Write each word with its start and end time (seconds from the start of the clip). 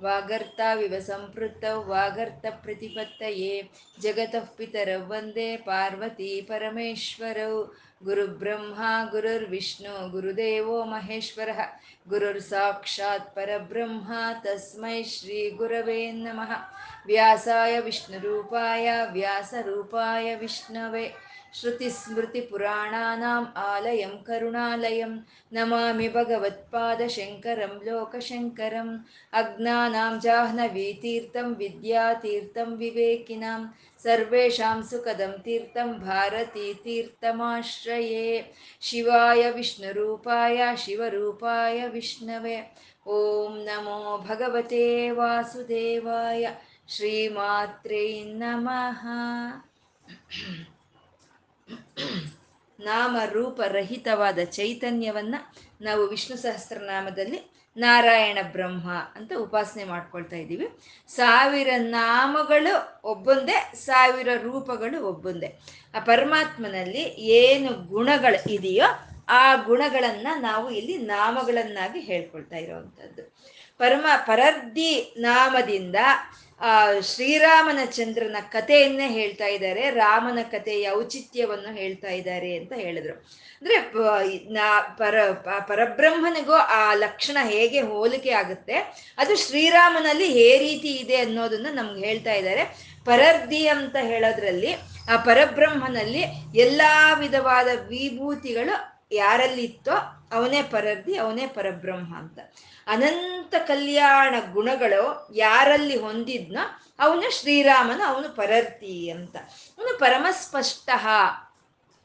ಲಲಿತಾಂಬಿಕಾಯೇ 0.00 0.02
ನಮಃ 0.02 0.02
ವಾಗರ್ತಾವಿವ 0.02 1.00
ಸಂಪೃತ್ತೌ 1.00 1.82
ವಾಗರ್ತ 1.82 2.46
ಪ್ರತಿಪತ್ತಯೇ 2.46 3.70
ಜಗತಃ 4.02 4.44
ಪಿತರೌ 4.56 5.00
ವಂದೇ 5.08 5.56
ಪಾರ್ವತಿ 5.56 6.40
ಪರಮೇಶ್ವರೌ 6.40 7.64
ಗುರುಬ್ರಹ್ಮ 8.04 8.82
ಗುರುರ್ವಿಷ್ಣು 9.10 10.08
ಗುರುದೇವೋ 10.08 10.84
ಮಹೇಶ್ವರಃ 10.84 11.60
ಗುರುರ್ 12.08 12.40
ಸಾಕ್ಷಾತ್ 12.40 13.36
ಪರಬ್ರಹ್ಮ 13.36 14.12
ತಸ್ಮೈ 14.44 15.02
ಶ್ರೀ 15.02 15.50
ಗುರವೇ 15.50 16.00
श्रुतिस्मृतिपुराणानाम् 21.60 23.46
आलयं 23.64 24.14
करुणालयं 24.26 25.12
नमामि 25.54 26.08
भगवत्पादशङ्करं 26.16 27.74
लोकशङ्करम् 27.86 28.92
अज्ञानां 29.40 30.12
जाह्नवीतीर्थं 30.24 31.48
विद्यातीर्थं 31.60 32.70
विवेकिनां 32.80 33.60
सर्वेषां 34.04 34.78
सुखदं 34.90 35.34
तीर्थं 35.44 35.92
भारतीतीर्थमाश्रये 36.00 37.06
शिवाय 38.88 39.42
विष्णुरूपाय 39.56 40.58
शिवरूपाय 40.84 41.78
विष्णवे 41.94 42.56
ॐ 43.06 43.16
नमो 43.68 44.18
भगवते 44.28 44.84
वासुदेवाय 45.12 46.44
श्रीमात्रे 46.96 48.04
नमः 48.40 49.02
ನಾಮ 52.80 53.16
ರೂಪ 53.32 53.60
ರಹಿತವಾದ 53.60 54.38
ಚೈತನ್ಯವನ್ನ 54.44 55.34
ನಾವು 55.80 56.06
ವಿಷ್ಣು 56.06 56.36
ಸಹಸ್ರನಾಮದಲ್ಲಿ 56.36 57.54
ನಾರಾಯಣ 57.76 58.38
ಬ್ರಹ್ಮ 58.52 58.92
ಅಂತ 58.92 59.32
ಉಪಾಸನೆ 59.38 59.84
ಮಾಡ್ಕೊಳ್ತಾ 59.84 60.36
ಇದ್ದೀವಿ. 60.36 60.68
ಸಾವಿರ 61.08 61.68
ನಾಮಗಳು 61.78 63.00
ಒಬ್ಬೊಂದೇ, 63.04 63.72
ಸಾವಿರ 63.74 64.28
ರೂಪಗಳು 64.42 65.06
ಒಬ್ಬೊಂದೇ. 65.06 65.58
ಆ 65.94 66.00
ಪರಮಾತ್ಮನಲ್ಲಿ 66.00 67.02
ಏನು 67.20 67.72
ಗುಣಗಳು 67.72 68.50
ಇದೆಯೋ 68.50 68.84
ಆ 69.28 69.56
ಗುಣಗಳನ್ನ 69.56 70.26
ನಾವು 70.38 70.70
ಇಲ್ಲಿ 70.70 70.98
ನಾಮಗಳನ್ನಾಗಿ 70.98 72.00
ಹೇಳ್ಕೊಳ್ತಾ 72.00 72.56
ಇರೋವಂಥದ್ದು. 72.56 73.34
ಪರಮ 73.78 74.06
ಪರರ್ಧಿ 74.16 75.14
ನಾಮದಿಂದ 75.18 75.96
ಆ, 76.64 77.00
ಶ್ರೀರಾಮನ 77.00 77.78
ಚಂದ್ರನ 77.84 78.36
ಕಥೆಯನ್ನೇ 78.52 79.08
ಹೇಳ್ತಾ 79.08 79.46
ಇದ್ದಾರೆ. 79.46 79.90
ರಾಮನ 79.90 80.38
ಕಥೆಯ 80.42 80.90
ಔಚಿತ್ಯವನ್ನು 80.90 81.74
ಹೇಳ್ತಾ 81.74 82.08
ಇದ್ದಾರೆ 82.10 82.56
ಅಂತ 82.56 82.72
ಹೇಳಿದ್ರು. 82.76 83.14
ಅಂದ್ರೆ 83.62 83.76
ಪರ 84.96 85.14
ಪರಬ್ರಹ್ಮನಿಗೂ 85.60 86.52
ಆ 86.52 86.94
ಲಕ್ಷಣ 86.94 87.36
ಹೇಗೆ 87.44 87.80
ಹೋಲಿಕೆ 87.80 88.30
ಆಗುತ್ತೆ? 88.30 88.74
ಅದು 89.18 89.36
ಶ್ರೀರಾಮನಲ್ಲಿ 89.36 90.24
ಹೇ 90.24 90.58
ರೀತಿ 90.58 90.88
ಇದೆ 90.88 91.16
ಅನ್ನೋದನ್ನ 91.16 91.66
ನಮ್ಗೆ 91.72 92.06
ಹೇಳ್ತಾ 92.06 92.32
ಇದ್ದಾರೆ. 92.32 92.64
ಪರರ್ದಿ 93.04 93.66
ಅಂತ 93.66 93.96
ಹೇಳೋದ್ರಲ್ಲಿ, 94.02 94.72
ಆ 95.12 95.16
ಪರಬ್ರಹ್ಮನಲ್ಲಿ 95.16 96.22
ಎಲ್ಲಾ 96.54 97.14
ವಿಧವಾದ 97.14 97.68
ವಿಭೂತಿಗಳು 97.88 98.74
ಯಾರಲ್ಲಿತ್ತೋ 99.12 99.96
ಅವನೇ 100.32 100.62
ಪರರ್ದಿ, 100.62 101.16
ಅವನೇ 101.16 101.46
ಪರಬ್ರಹ್ಮ 101.46 102.18
ಅಂತ. 102.18 102.38
ಅನಂತ 102.86 103.54
ಕಲ್ಯಾಣ 103.66 104.34
ಗುಣಗಳು 104.52 105.28
ಯಾರಲ್ಲಿ 105.34 105.96
ಹೊಂದಿದ್ನೋ 105.96 106.80
ಅವನು 106.98 107.40
ಶ್ರೀರಾಮನ 107.40 108.02
ಅವನು 108.06 108.36
ಪರರ್ತಿ 108.36 109.10
ಅಂತ. 109.10 109.36
ಅವನು 109.78 109.98
ಪರಮಸ್ಪಷ್ಟ 109.98 110.90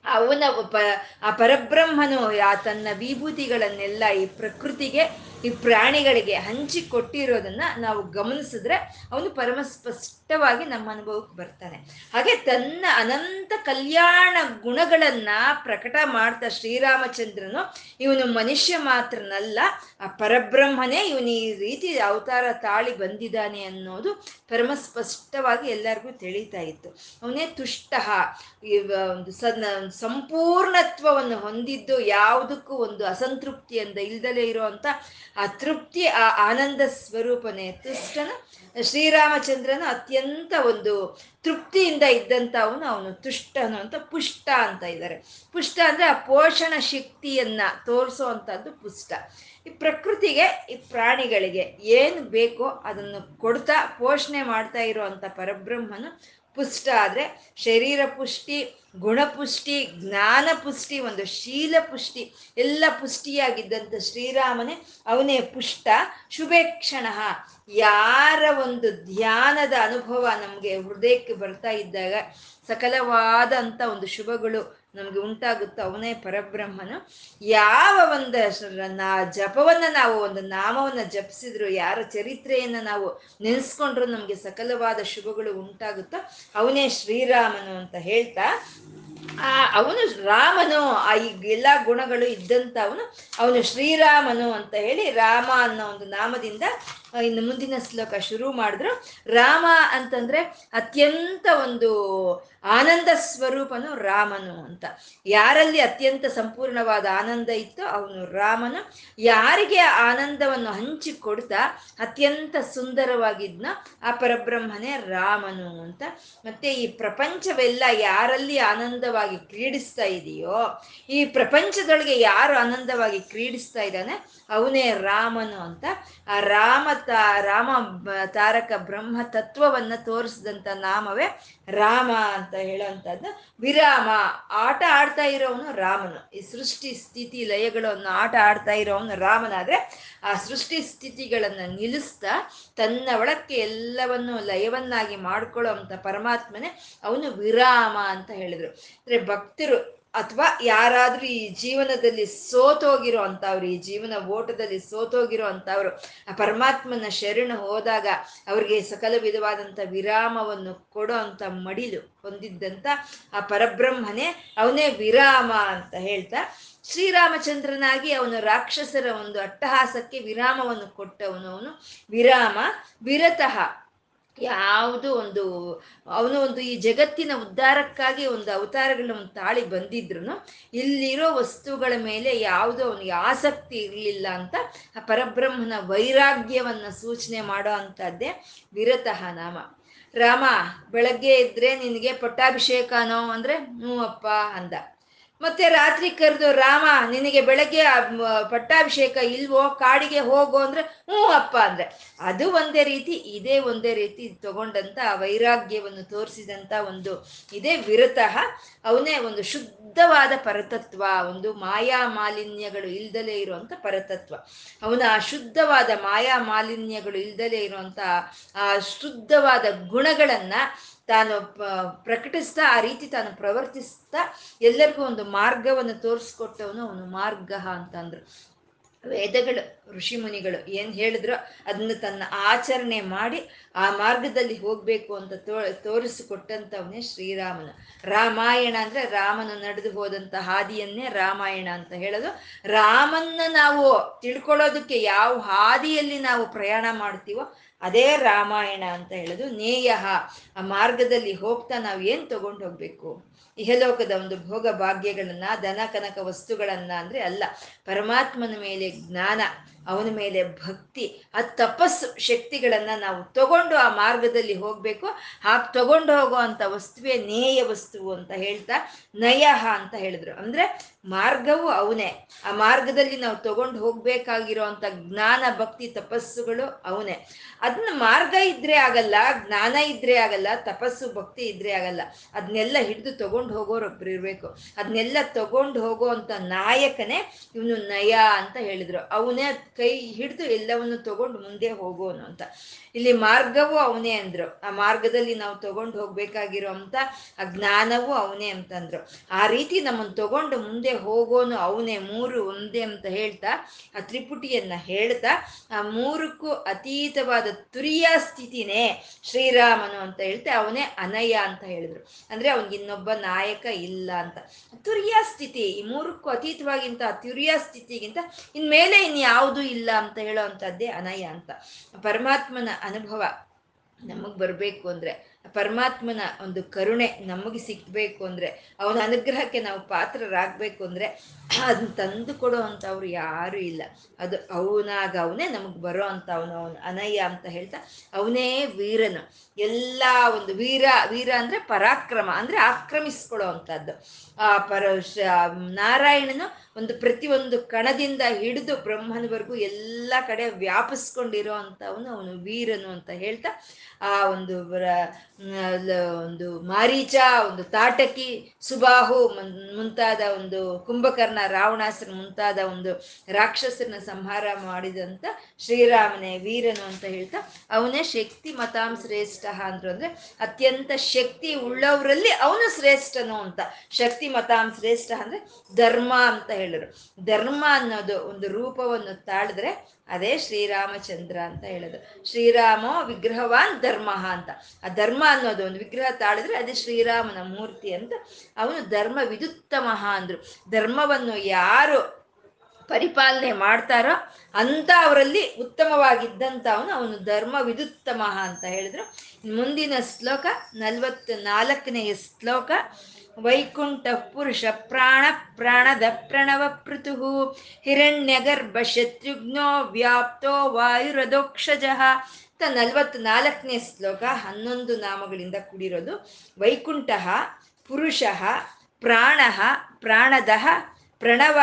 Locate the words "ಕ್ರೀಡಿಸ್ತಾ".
119.37-120.03, 123.19-123.81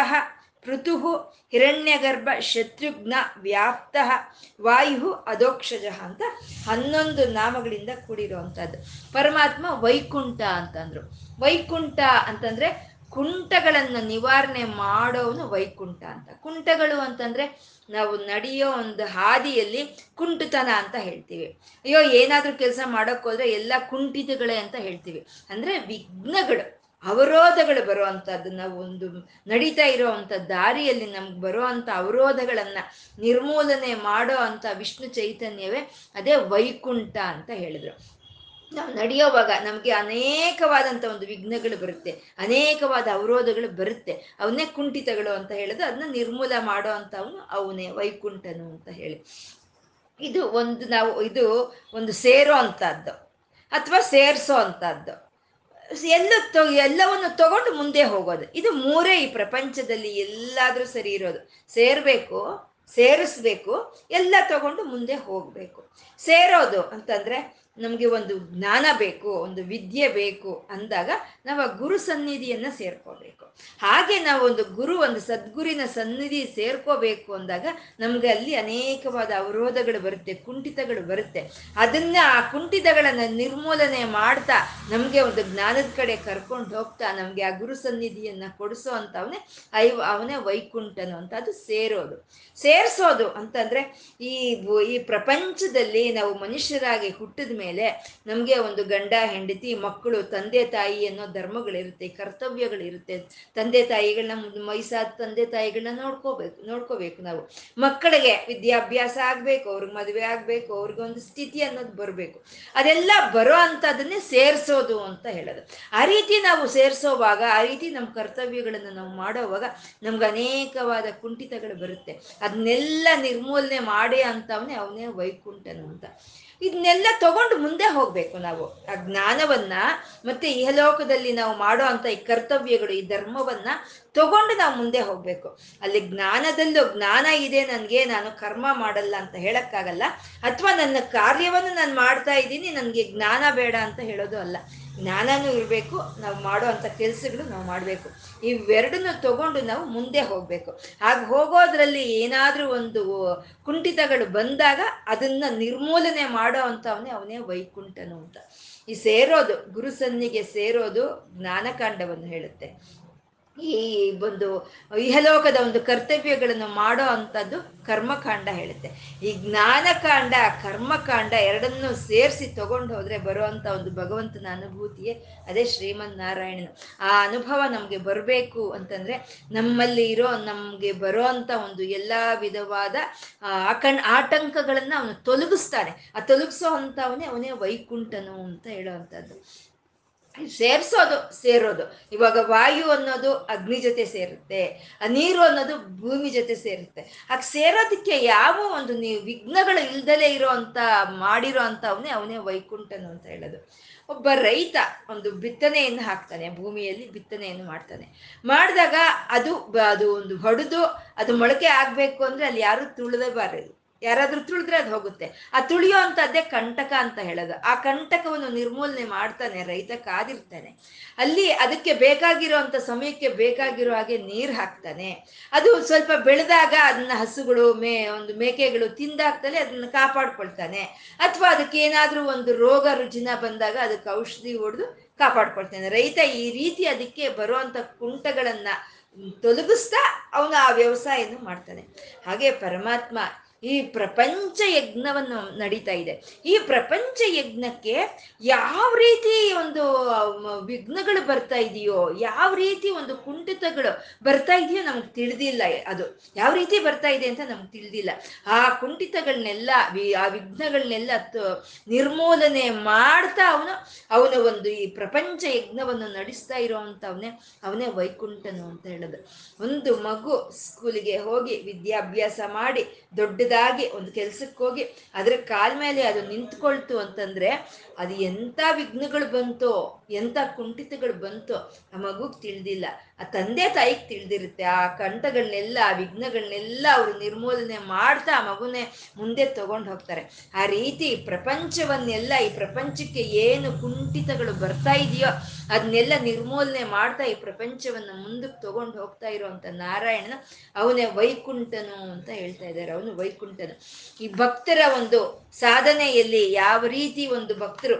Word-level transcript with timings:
ಹಿರಣ್ಯ 0.62 1.32
ಹಿರಣ್ಯಗರ್ಭ 1.50 2.28
ಶತ್ರುಘ್ನ 2.40 3.14
ವ್ಯಾಪ್ತ 3.36 3.96
ವಾಯು 4.62 5.12
ಅಧೋಕ್ಷಜ 5.12 5.84
ಅಂತ 6.02 6.22
ಹನ್ನೊಂದು 6.68 7.24
ನಾಮಗಳಿಂದ 7.24 7.88
ಕೂಡಿರುವಂಥದ್ದು. 8.06 8.78
ಪರಮಾತ್ಮ 9.12 9.66
ವೈಕುಂಠ 9.70 10.40
ಅಂತಂದ್ರು. 10.40 11.25
ವೈಕುಂಠ 11.40 11.98
ಅಂತಂದ್ರೆ 12.00 12.96
ಕುಂಟಗಳನ್ನು 13.10 14.06
ನಿವಾರಣೆ 14.06 14.64
ಮಾಡೋನು 14.64 15.48
ವೈಕುಂಠ 15.48 16.02
ಅಂತ. 16.02 16.28
ಕುಂಟಗಳು 16.42 17.00
ಅಂತಂದ್ರೆ 17.00 17.60
ನಾವು 17.90 18.16
ನಡೆಯೋ 18.16 18.72
ಒಂದು 18.72 19.04
ಹಾದಿಯಲ್ಲಿ 19.06 20.10
ಕುಂಟುತನ 20.14 20.68
ಅಂತ 20.72 20.94
ಹೇಳ್ತೀವಿ. 20.98 21.58
ಅಯ್ಯೋ, 21.84 22.00
ಏನಾದ್ರೂ 22.00 22.52
ಕೆಲಸ 22.52 22.80
ಮಾಡೋಕ್ಕೋದ್ರೆ 22.86 23.50
ಎಲ್ಲ 23.50 23.72
ಕುಂಠಿತಗಳೇ 23.90 24.56
ಅಂತ 24.56 24.74
ಹೇಳ್ತೀವಿ. 24.74 25.26
ಅಂದ್ರೆ 25.50 25.78
ವಿಘ್ನಗಳು, 25.78 26.86
ಅವರೋಧಗಳು 27.04 27.86
ಬರುವಂಥದ್ದು 27.86 28.50
ನಾವು 28.50 28.80
ಒಂದು 28.80 29.08
ನಡೀತಾ 29.46 29.86
ಇರೋವಂಥ 29.86 30.32
ದಾರಿಯಲ್ಲಿ 30.32 31.06
ನಮ್ಗೆ 31.06 31.40
ಬರೋ 31.40 31.64
ಅಂಥ 31.64 31.88
ಅವರೋಧಗಳನ್ನ 31.94 32.78
ನಿರ್ಮೂಲನೆ 33.18 33.94
ಮಾಡೋ 33.94 34.36
ಅಂತ 34.36 34.66
ವಿಷ್ಣು 34.74 35.06
ಚೈತನ್ಯವೇ 35.06 35.80
ಅದೇ 36.14 36.34
ವೈಕುಂಠ 36.34 37.16
ಅಂತ 37.16 37.50
ಹೇಳಿದ್ರು. 37.54 38.15
ನಾವು 38.72 38.90
ನಡೆಯೋವಾಗ 38.94 39.50
ನಮಗೆ 39.64 39.90
ಅನೇಕವಾದಂಥ 39.90 41.04
ಒಂದು 41.04 41.26
ವಿಘ್ನಗಳು 41.26 41.76
ಬರುತ್ತೆ, 41.76 42.12
ಅನೇಕವಾದ 42.38 43.08
ಅವರೋಧಗಳು 43.12 43.68
ಬರುತ್ತೆ. 43.76 44.12
ಅವನ್ನೇ 44.40 44.64
ಕುಂಠಿತಗಳು 44.66 45.32
ಅಂತ 45.34 45.52
ಹೇಳಿದ್ರೆ 45.52 45.84
ಅದನ್ನ 45.84 46.08
ನಿರ್ಮೂಲ 46.12 46.52
ಮಾಡೋ 46.60 46.90
ಅಂತ 46.90 47.14
ಅವನು, 47.50 47.94
ವೈಕುಂಠನು 47.94 48.64
ಅಂತ 48.72 48.88
ಹೇಳಿ. 48.88 49.18
ಇದು 50.20 50.42
ಒಂದು 50.48 50.84
ನಾವು, 50.88 51.22
ಇದು 51.22 51.44
ಒಂದು 51.94 52.12
ಸೇರೋ 52.12 52.54
ಅಂಥದ್ದು 52.54 53.14
ಅಥವಾ 53.72 54.00
ಸೇರಿಸೋ 54.00 54.54
ಅಂಥದ್ದು 54.54 55.14
ಎಲ್ಲ 56.10 56.32
ಎಲ್ಲವನ್ನು 56.76 57.36
ತಗೊಂಡು 57.36 57.70
ಮುಂದೆ 57.74 58.02
ಹೋಗೋದು. 58.02 58.46
ಇದು 58.54 58.72
ಮೂರೇ 58.72 59.14
ಈ 59.22 59.26
ಪ್ರಪಂಚದಲ್ಲಿ 59.26 60.10
ಎಲ್ಲಾದರೂ 60.18 60.84
ಸರಿ 60.84 61.10
ಇರೋದು. 61.10 61.40
ಸೇರ್ಬೇಕು, 61.74 62.40
ಸೇರಿಸ್ಬೇಕು, 62.94 63.74
ಎಲ್ಲ 64.10 64.34
ತಗೊಂಡು 64.48 64.82
ಮುಂದೆ 64.84 65.14
ಹೋಗ್ಬೇಕು. 65.14 65.80
ಸೇರೋದು 66.18 66.82
ಅಂತಂದ್ರೆ 66.82 67.65
ನಮಗೆ 67.78 68.06
ಒಂದು 68.06 68.38
ಜ್ಞಾನ 68.38 68.86
ಬೇಕು, 68.98 69.30
ಒಂದು 69.30 69.64
ವಿದ್ಯೆ 69.64 70.08
ಬೇಕು 70.08 70.68
ಅಂದಾಗ 70.70 71.10
ನಾವು 71.46 71.60
ಆ 71.60 71.66
ಗುರು 71.66 71.98
ಸನ್ನಿಧಿಯನ್ನು 71.98 72.78
ಸೇರ್ಕೋಬೇಕು. 72.78 73.44
ಹಾಗೆ 73.82 74.18
ನಾವು 74.18 74.46
ಒಂದು 74.46 74.64
ಗುರು, 74.64 75.00
ಒಂದು 75.00 75.20
ಸದ್ಗುರಿನ 75.20 75.80
ಸನ್ನಿಧಿ 75.94 76.52
ಸೇರ್ಕೋಬೇಕು 76.54 77.34
ಅಂದಾಗ 77.34 77.66
ನಮಗೆ 78.00 78.28
ಅಲ್ಲಿ 78.28 78.54
ಅನೇಕವಾದ 78.54 79.30
ಅವರೋಧಗಳು 79.38 80.00
ಬರುತ್ತೆ, 80.00 80.34
ಕುಂಠಿತಗಳು 80.34 81.02
ಬರುತ್ತೆ. 81.06 81.42
ಅದನ್ನ 81.76 82.16
ಆ 82.24 82.40
ಕುಂಠಿತಗಳನ್ನು 82.50 83.36
ನಿರ್ಮೂಲನೆ 83.36 84.04
ಮಾಡ್ತಾ 84.04 84.58
ನಮಗೆ 84.90 85.20
ಒಂದು 85.20 85.42
ಜ್ಞಾನದ 85.42 85.88
ಕಡೆ 85.96 86.16
ಕರ್ಕೊಂಡು 86.16 86.76
ಹೋಗ್ತಾ 86.76 87.12
ನಮಗೆ 87.12 87.42
ಆ 87.42 87.50
ಗುರು 87.58 87.74
ಸನ್ನಿಧಿಯನ್ನು 87.74 88.58
ಕೊಡಿಸೋ 88.58 88.90
ಅಂತವನೇ 88.90 89.48
ಐ 89.74 89.90
ಅವನೇ 89.90 90.36
ವೈಕುಂಠನು 90.36 91.16
ಅಂತ 91.16 91.34
ಅದು 91.34 91.52
ಸೇರೋದು. 91.52 92.16
ಸೇರಿಸೋದು 92.56 93.28
ಅಂತಂದ್ರೆ 93.28 93.80
ಈ 94.20 94.32
ಈ 94.88 94.98
ಪ್ರಪಂಚದಲ್ಲಿ 94.98 96.12
ನಾವು 96.12 96.34
ಮನುಷ್ಯರಾಗಿ 96.38 97.08
ಹುಟ್ಟಿದ 97.08 97.58
ಮೇಲೆ 97.58 97.65
ನಮಗೆ 98.26 98.58
ಒಂದು 98.58 98.84
ಗಂಡ, 98.84 99.12
ಹೆಂಡತಿ, 99.24 99.74
ಮಕ್ಕಳು, 99.74 100.22
ತಂದೆ, 100.22 100.64
ತಾಯಿ 100.64 101.06
ಅನ್ನೋ 101.06 101.26
ಧರ್ಮಗಳಿರುತ್ತೆ, 101.26 102.08
ಕರ್ತವ್ಯಗಳಿರುತ್ತೆ. 102.08 103.18
ತಂದೆ, 103.54 103.82
ತಾಯಿಗಳನ್ನ 103.82 104.68
ವಯಸ್ಸಾದ 104.68 105.06
ತಂದೆ, 105.06 105.46
ತಾಯಿಗಳನ್ನ 105.46 106.00
ನೋಡ್ಕೋಬೇಕು 106.02 106.66
ನೋಡ್ಕೋಬೇಕು 106.66 107.22
ನಾವು. 107.22 107.48
ಮಕ್ಕಳಿಗೆ 107.78 108.34
ವಿದ್ಯಾಭ್ಯಾಸ 108.48 109.18
ಆಗ್ಬೇಕು, 109.24 109.70
ಅವ್ರಿಗೆ 109.70 109.92
ಮದುವೆ 109.92 110.20
ಆಗ್ಬೇಕು, 110.20 110.74
ಅವ್ರಿಗೆ 110.74 111.00
ಒಂದು 111.00 111.20
ಸ್ಥಿತಿ 111.20 111.62
ಅನ್ನೋದು 111.62 111.92
ಬರಬೇಕು. 111.92 112.44
ಅದೆಲ್ಲ 112.74 113.10
ಬರೋ 113.34 113.54
ಅಂಥದ್ದನ್ನೇ 113.54 114.20
ಸೇರಿಸೋದು 114.20 115.00
ಅಂತ 115.00 115.26
ಹೇಳೋದು. 115.26 115.68
ಆ 115.92 116.04
ರೀತಿ 116.04 116.42
ನಾವು 116.42 116.68
ಸೇರಿಸೋವಾಗ, 116.68 117.42
ಆ 117.52 117.62
ರೀತಿ 117.62 117.90
ನಮ್ಮ 117.90 118.06
ಕರ್ತವ್ಯಗಳನ್ನು 118.06 118.90
ನಾವು 118.90 119.08
ಮಾಡೋವಾಗ 119.08 119.64
ನಮ್ಗೆ 120.02 120.24
ಅನೇಕವಾದ 120.24 121.04
ಕುಂಠಿತಗಳು 121.20 121.74
ಬರುತ್ತೆ. 121.74 122.12
ಅದನ್ನೆಲ್ಲ 122.40 123.08
ನಿರ್ಮೂಲನೆ 123.22 123.78
ಮಾಡಿ 123.78 124.22
ಅಂತವನೇ 124.22 124.74
ಅವನೇ 124.74 125.06
ವೈಕುಂಠನು 125.06 125.88
ಅಂತ. 125.88 126.04
ಇದನ್ನೆಲ್ಲ 126.62 127.06
ತಗೊಂಡು 127.18 127.56
ಮುಂದೆ 127.56 127.84
ಹೋಗ್ಬೇಕು 127.84 128.38
ನಾವು. 128.38 128.84
ಆ 128.84 128.94
ಜ್ಞಾನವನ್ನ 128.94 129.72
ಮತ್ತೆ 130.24 130.50
ಇಹಲೋಕದಲ್ಲಿ 130.50 131.32
ನಾವು 131.32 131.56
ಮಾಡೋ 131.56 131.84
ಅಂತ 131.84 132.06
ಈ 132.06 132.16
ಕರ್ತವ್ಯಗಳು, 132.16 132.92
ಈ 132.92 133.02
ಧರ್ಮವನ್ನ 133.02 133.68
ತಗೊಂಡು 134.14 134.58
ನಾವು 134.58 134.76
ಮುಂದೆ 134.76 135.00
ಹೋಗ್ಬೇಕು. 135.00 135.58
ಅಲ್ಲಿ 135.82 136.00
ಜ್ಞಾನದಲ್ಲೂ 136.00 136.96
ಜ್ಞಾನ 136.96 137.26
ಇದೆ, 137.26 137.64
ನನಗೆ 137.64 138.04
ನಾನು 138.04 138.40
ಕರ್ಮ 138.40 138.66
ಮಾಡಲ್ಲ 138.72 139.14
ಅಂತ 139.18 139.34
ಹೇಳಕ್ಕಾಗಲ್ಲ. 139.34 140.02
ಅಥವಾ 140.42 140.74
ನನ್ನ 140.76 140.96
ಕಾರ್ಯವನ್ನು 141.12 141.74
ನಾನು 141.74 141.94
ಮಾಡ್ತಾ 141.94 142.34
ಇದ್ದೀನಿ, 142.34 142.70
ನನಗೆ 142.70 143.04
ಜ್ಞಾನ 143.04 143.44
ಬೇಡ 143.54 143.74
ಅಂತ 143.74 144.00
ಹೇಳೋದು 144.00 144.38
ಅಲ್ಲ. 144.38 144.56
ಜ್ಞಾನನೂ 145.00 145.48
ಇರಬೇಕು, 145.52 145.96
ನಾವು 146.20 146.36
ಮಾಡೋ 146.42 146.66
ಅಂಥ 146.66 146.86
ಕೆಲಸಗಳು 146.98 147.50
ನಾವು 147.50 147.64
ಮಾಡಬೇಕು. 147.64 148.08
ಇವೆರಡನ್ನು 148.46 149.22
ತಗೊಂಡು 149.22 149.60
ನಾವು 149.60 149.84
ಮುಂದೆ 149.84 150.20
ಹೋಗಬೇಕು. 150.20 150.70
ಹಾಗೆ 151.00 151.26
ಹೋಗೋದ್ರಲ್ಲಿ 151.26 152.02
ಏನಾದರೂ 152.02 152.66
ಒಂದು 152.68 153.02
ಕುಂಠಿತಗಳು 153.64 154.26
ಬಂದಾಗ 154.26 154.80
ಅದನ್ನು 155.06 155.56
ನಿರ್ಮೂಲನೆ 155.58 156.24
ಮಾಡೋ 156.28 156.60
ಅಂಥವನೇ 156.60 157.10
ಅವನೇ 157.10 157.38
ವೈಕುಂಠನು 157.38 158.16
ಅಂತ. 158.16 158.36
ಈ 158.88 158.94
ಸೇರೋದು, 158.94 159.72
ಗುರುಸನ್ನಿಗೆ 159.72 160.42
ಸೇರೋದು 160.42 161.04
ಜ್ಞಾನಕಾಂಡವನ್ನು 161.38 162.26
ಹೇಳುತ್ತೆ. 162.26 162.66
ಈ 163.62 164.10
ಒಂದು 164.20 164.48
ಇಹಲೋಕದ 164.96 165.56
ಒಂದು 165.62 165.80
ಕರ್ತವ್ಯಗಳನ್ನು 165.80 166.68
ಮಾಡೋ 166.74 167.04
ಅಂಥದ್ದು 167.04 167.84
ಕರ್ಮಕಾಂಡ 167.86 168.48
ಹೇಳುತ್ತೆ. 168.48 168.88
ಈ 169.22 169.32
ಜ್ಞಾನಕಾಂಡ, 169.32 170.34
ಕರ್ಮಕಾಂಡ 170.62 171.32
ಎರಡನ್ನೂ 171.32 171.94
ಸೇರಿಸಿ 171.94 172.46
ತಗೊಂಡು 172.56 172.94
ಹೋದ್ರೆ 172.94 173.18
ಬರುವಂಥ 173.18 173.66
ಒಂದು 173.66 173.90
ಭಗವಂತನ 173.90 174.46
ಅನುಭೂತಿಯೇ 174.50 175.12
ಅದೇ 175.46 175.64
ಶ್ರೀಮನ್ 175.64 176.18
ನಾರಾಯಣನು 176.18 176.76
ಆ 177.00 177.22
ಅನುಭವ 177.22 177.60
ನಮಗೆ 177.70 177.96
ಬರಬೇಕು 177.96 178.70
ಅಂತಂದರೆ 178.70 179.46
ನಮ್ಮಲ್ಲಿ 179.50 180.06
ಇರೋ, 180.06 180.28
ನಮಗೆ 180.28 180.92
ಬರೋ 180.92 181.22
ಅಂಥ 181.24 181.50
ಒಂದು 181.50 181.82
ಎಲ್ಲ 181.82 182.12
ವಿಧವಾದ 182.40 182.96
ಆಕಣ್ 183.42 183.98
ಆಟಂಕಗಳನ್ನು 184.04 185.00
ಅವನು 185.00 185.24
ತೊಲಗಿಸ್ತಾನೆ. 185.24 186.12
ಆ 186.16 186.20
ತೊಲಗಿಸೋ 186.20 186.74
ಅಂಥವನೇ 186.74 187.24
ಅವನೇ 187.24 187.50
ವೈಕುಂಠನು 187.50 188.44
ಅಂತ 188.44 188.66
ಹೇಳೋವಂಥದ್ದು 188.66 189.66
ಸೇರಿಸೋದು, 190.58 191.18
ಸೇರೋದು. 191.42 191.84
ಇವಾಗ 192.12 192.38
ವಾಯು 192.50 192.86
ಅನ್ನೋದು 192.90 193.34
ಅಗ್ನಿ 193.54 193.76
ಜೊತೆ 193.76 194.04
ಸೇರುತ್ತೆ, 194.04 194.62
ನೀರು 195.08 195.42
ಅನ್ನೋದು 195.42 195.76
ಭೂಮಿ 196.00 196.30
ಜೊತೆ 196.30 196.54
ಸೇರುತ್ತೆ. 196.54 197.26
ಆಗ 197.30 197.40
ಸೇರೋದಕ್ಕೆ 197.40 198.16
ಯಾವ 198.24 198.56
ಒಂದು 198.78 198.92
ನೀವು 198.98 199.20
ವಿಘ್ನಗಳು 199.20 199.82
ಇಲ್ದಲೇ 199.90 200.30
ಇರೋ 200.34 200.48
ಅಂತ 200.48 200.78
ಮಾಡಿರೋ 201.08 201.60
ಅಂತ 201.60 201.84
ಅವನೇ 201.84 202.08
ಅವನೇ 202.08 202.36
ವೈಕುಂಠನು 202.36 203.08
ಅಂತ 203.10 203.26
ಹೇಳೋದು. 203.26 203.60
ಒಬ್ಬ 204.08 204.28
ರೈತ 204.40 204.76
ಒಂದು 205.10 205.28
ಬಿತ್ತನೆಯನ್ನು 205.32 206.02
ಹಾಕ್ತಾನೆ, 206.02 206.48
ಭೂಮಿಯಲ್ಲಿ 206.56 207.06
ಬಿತ್ತನೆಯನ್ನು 207.10 207.64
ಮಾಡ್ತಾನೆ. 207.64 208.06
ಮಾಡಿದಾಗ 208.44 208.96
ಅದು 209.30 209.54
ಅದು 209.92 210.14
ಒಂದು 210.14 210.36
ಹೊಡೆದು, 210.36 210.82
ಅದು 211.16 211.36
ಮೊಳಕೆ 211.36 211.66
ಆಗಬೇಕು 211.66 212.24
ಅಂದ್ರೆ 212.24 212.46
ಅಲ್ಲಿ 212.46 212.60
ಯಾರು 212.60 212.84
ತುಳಿದಬಾರದು 212.96 213.75
ಯಾರಾದ್ರೂ 214.02 214.40
ತುಳಿದ್ರೆ 214.40 214.76
ಅದು 214.76 214.90
ಹೋಗುತ್ತೆ. 214.90 215.50
ಆ 215.52 215.60
ತುಳಿಯೋ 215.60 215.98
ಅಂತದ್ದೇ 215.98 216.42
ಕಂಟಕ 216.42 216.92
ಅಂತ 216.98 217.18
ಹೇಳೋದು. 217.18 217.60
ಆ 217.60 217.74
ಕಂಟಕವನ್ನು 217.74 218.48
ನಿರ್ಮೂಲನೆ 218.48 219.04
ಮಾಡ್ತಾನೆ 219.04 219.62
ರೈತ 219.62 219.90
ಕಾದಿರ್ತಾನೆ. 219.96 220.76
ಅಲ್ಲಿ 221.18 221.50
ಅದಕ್ಕೆ 221.50 221.92
ಬೇಕಾಗಿರೋ 221.92 222.56
ಅಂತ 222.56 222.76
ಸಮಯಕ್ಕೆ 222.76 223.28
ಬೇಕಾಗಿರೋ 223.28 223.94
ಹಾಗೆ 223.94 224.18
ನೀರು 224.18 224.52
ಹಾಕ್ತಾನೆ. 224.52 225.26
ಅದು 225.52 225.86
ಸ್ವಲ್ಪ 225.86 226.12
ಬೆಳೆದಾಗ 226.12 226.74
ಅದನ್ನ 226.84 227.12
ಹಸುಗಳು, 227.14 227.74
ಮೇ, 227.74 228.08
ಒಂದು 228.08 228.36
ಮೇಕೆಗಳು 228.36 228.88
ತಿಂದಾಕ್ತಲೇ 228.88 229.58
ಅದನ್ನ 229.58 229.84
ಕಾಪಾಡ್ಕೊಳ್ತಾನೆ. 229.86 230.82
ಅಥವಾ 231.18 231.50
ಅದಕ್ಕೆ 231.50 231.78
ಏನಾದ್ರೂ 231.78 232.24
ಒಂದು 232.24 232.56
ರೋಗ, 232.56 232.88
ರುಜಿನ 232.94 233.28
ಬಂದಾಗ 233.40 233.76
ಅದಕ್ಕೆ 233.76 234.10
ಔಷಧಿ 234.10 234.56
ಹೊಡೆದು 234.56 235.06
ಕಾಪಾಡ್ಕೊಳ್ತಾನೆ. 235.18 235.88
ರೈತ 235.88 236.18
ಈ 236.18 236.50
ರೀತಿ 236.50 236.86
ಅದಕ್ಕೆ 236.86 237.28
ಬರುವಂತ 237.28 237.76
ಕುಂಟಗಳನ್ನ 237.98 238.68
ತೊಲಗಿಸ್ತಾ 239.42 240.30
ಅವನು 240.32 240.56
ಆ 240.56 240.70
ವ್ಯವಸಾಯನ 240.70 241.36
ಮಾಡ್ತಾನೆ. 241.42 241.82
ಹಾಗೆ 242.26 242.50
ಪರಮಾತ್ಮ 242.50 243.18
ಈ 243.66 243.74
ಪ್ರಪಂಚ 243.96 244.58
ಯಜ್ಞವನ್ನು 244.68 245.40
ನಡೀತಾ 245.58 245.94
ಇದೆ. 246.02 246.14
ಈ 246.44 246.54
ಪ್ರಪಂಚ 246.66 247.18
ಯಜ್ಞಕ್ಕೆ 247.34 247.94
ಯಾವ 248.50 248.88
ರೀತಿ 249.04 249.36
ಒಂದು 249.62 249.84
ವಿಘ್ನಗಳು 250.66 251.20
ಬರ್ತಾ 251.26 251.58
ಇದೆಯೋ, 251.68 252.00
ಯಾವ 252.20 252.50
ರೀತಿ 252.54 252.88
ಒಂದು 253.00 253.14
ಕುಂಠಿತಗಳು 253.16 253.92
ಬರ್ತಾ 254.24 254.54
ಇದೆಯೋ 254.54 254.82
ನಮ್ಗೆ 254.84 255.10
ತಿಳಿದಿಲ್ಲ 255.14 255.62
ಅದು. 255.86 256.06
ಯಾವ 256.36 256.52
ರೀತಿ 256.54 256.78
ಬರ್ತಾ 256.86 257.10
ಇದೆ 257.16 257.26
ಅಂತ 257.32 257.42
ನಮ್ಗೆ 257.48 257.70
ತಿಳಿದಿಲ್ಲ. 257.72 258.10
ಆ 258.46 258.58
ಕುಂಠಿತಗಳನ್ನೆಲ್ಲ 258.80 259.70
ಆ 260.22 260.26
ವಿಘ್ನಗಳನ್ನೆಲ್ಲ 260.26 261.10
ನಿರ್ಮೂಲನೆ 261.88 262.66
ಮಾಡ್ತಾ 262.90 263.44
ಅವನು, 263.52 263.74
ಅವನ 264.10 264.34
ಒಂದು 264.50 264.68
ಈ 264.82 264.86
ಪ್ರಪಂಚ 264.98 265.42
ಯಜ್ಞವನ್ನು 265.58 266.08
ನಡೆಸ್ತಾ 266.18 266.56
ಇರೋವಂಥವನೇ 266.66 267.30
ಅವನೇ 267.64 267.88
ವೈಕುಂಠನು 267.98 268.64
ಅಂತ 268.70 268.84
ಹೇಳೋದು. 268.86 269.18
ಒಂದು 269.64 269.92
ಮಗು 270.08 270.34
ಸ್ಕೂಲಿಗೆ 270.60 271.16
ಹೋಗಿ 271.18 271.54
ವಿದ್ಯಾಭ್ಯಾಸ 271.70 272.40
ಮಾಡಿ 272.52 272.84
ದೊಡ್ಡದ 273.16 273.55
ಇದಾಗಿ 273.56 273.84
ಒಂದು 273.88 274.12
ಕೆಲ್ಸಕ್ಕೆ 274.12 274.58
ಹೋಗಿ 274.64 274.82
ಅದ್ರ 275.14 275.34
ಕಾಲ 275.48 275.70
ಮೇಲೆ 275.78 276.02
ಅದು 276.02 276.20
ನಿಂತ್ಕೊಳ್ತು 276.28 276.94
ಅಂತಂದ್ರೆ 276.98 277.50
ಅದು 277.98 278.14
ಎಂಥ 278.14 278.60
ವಿಘ್ನಗಳು 278.76 279.26
ಬಂತೋ 279.26 279.72
ಎಂಥ 280.10 280.36
ಕುಂಠಿತಗಳು 280.56 281.14
ಬಂತೋ, 281.14 281.58
ಆ 281.92 281.98
ಮಗುಗೆ 281.98 282.40
ತಿಳಿದಿಲ್ಲ. 282.42 282.86
ಆ 283.20 283.24
ತಂದೆ 283.34 283.66
ತಾಯಿಗೆ 283.76 284.02
ತಿಳಿದಿರುತ್ತೆ, 284.08 284.64
ಆ 284.78 284.80
ಕಂಠಗಳನ್ನೆಲ್ಲ 284.98 285.76
ಆ 285.88 285.92
ವಿಘ್ನಗಳನ್ನೆಲ್ಲ 286.00 286.86
ಅವರು 286.96 287.12
ನಿರ್ಮೂಲನೆ 287.18 287.78
ಮಾಡ್ತಾ 287.92 288.32
ಆ 288.38 288.40
ಮಗುನೇ 288.48 288.82
ಮುಂದೆ 289.16 289.44
ತಗೊಂಡು 289.58 289.88
ಹೋಗ್ತಾರೆ. 289.90 290.22
ಆ 290.60 290.64
ರೀತಿ 290.66 291.08
ಪ್ರಪಂಚವನ್ನೆಲ್ಲ, 291.30 292.32
ಈ 292.46 292.48
ಪ್ರಪಂಚಕ್ಕೆ 292.60 293.22
ಏನು 293.46 293.70
ಕುಂಠಿತಗಳು 293.82 294.52
ಬರ್ತಾ 294.64 294.94
ಇದೆಯೋ 295.04 295.30
ಅದನ್ನೆಲ್ಲ 295.74 296.12
ನಿರ್ಮೂಲನೆ 296.22 296.82
ಮಾಡ್ತಾ 296.96 297.24
ಈ 297.24 297.34
ಪ್ರಪಂಚವನ್ನು 297.46 298.14
ಮುಂದಕ್ಕೆ 298.24 298.58
ತಗೊಂಡು 298.66 298.96
ಹೋಗ್ತಾ 299.02 299.28
ಇರುವಂತ 299.28 299.66
ನಾರಾಯಣನ 299.84 300.36
ಅವನೇ 300.82 301.06
ವೈಕುಂಠನು 301.20 301.96
ಅಂತ 302.14 302.28
ಹೇಳ್ತಾ 302.40 302.66
ಇದ್ದಾರೆ. 302.72 302.90
ಅವನು 302.90 303.12
ವೈಕುಂಠನು. 303.22 303.76
ಈ 304.20 304.28
ಭಕ್ತರ 304.42 304.80
ಒಂದು 304.98 305.20
ಸಾಧನೆಯಲ್ಲಿ 305.60 306.44
ಯಾವ 306.52 306.80
ರೀತಿ 306.98 307.24
ಒಂದು 307.38 307.54
ಭಕ್ತರು 307.64 307.98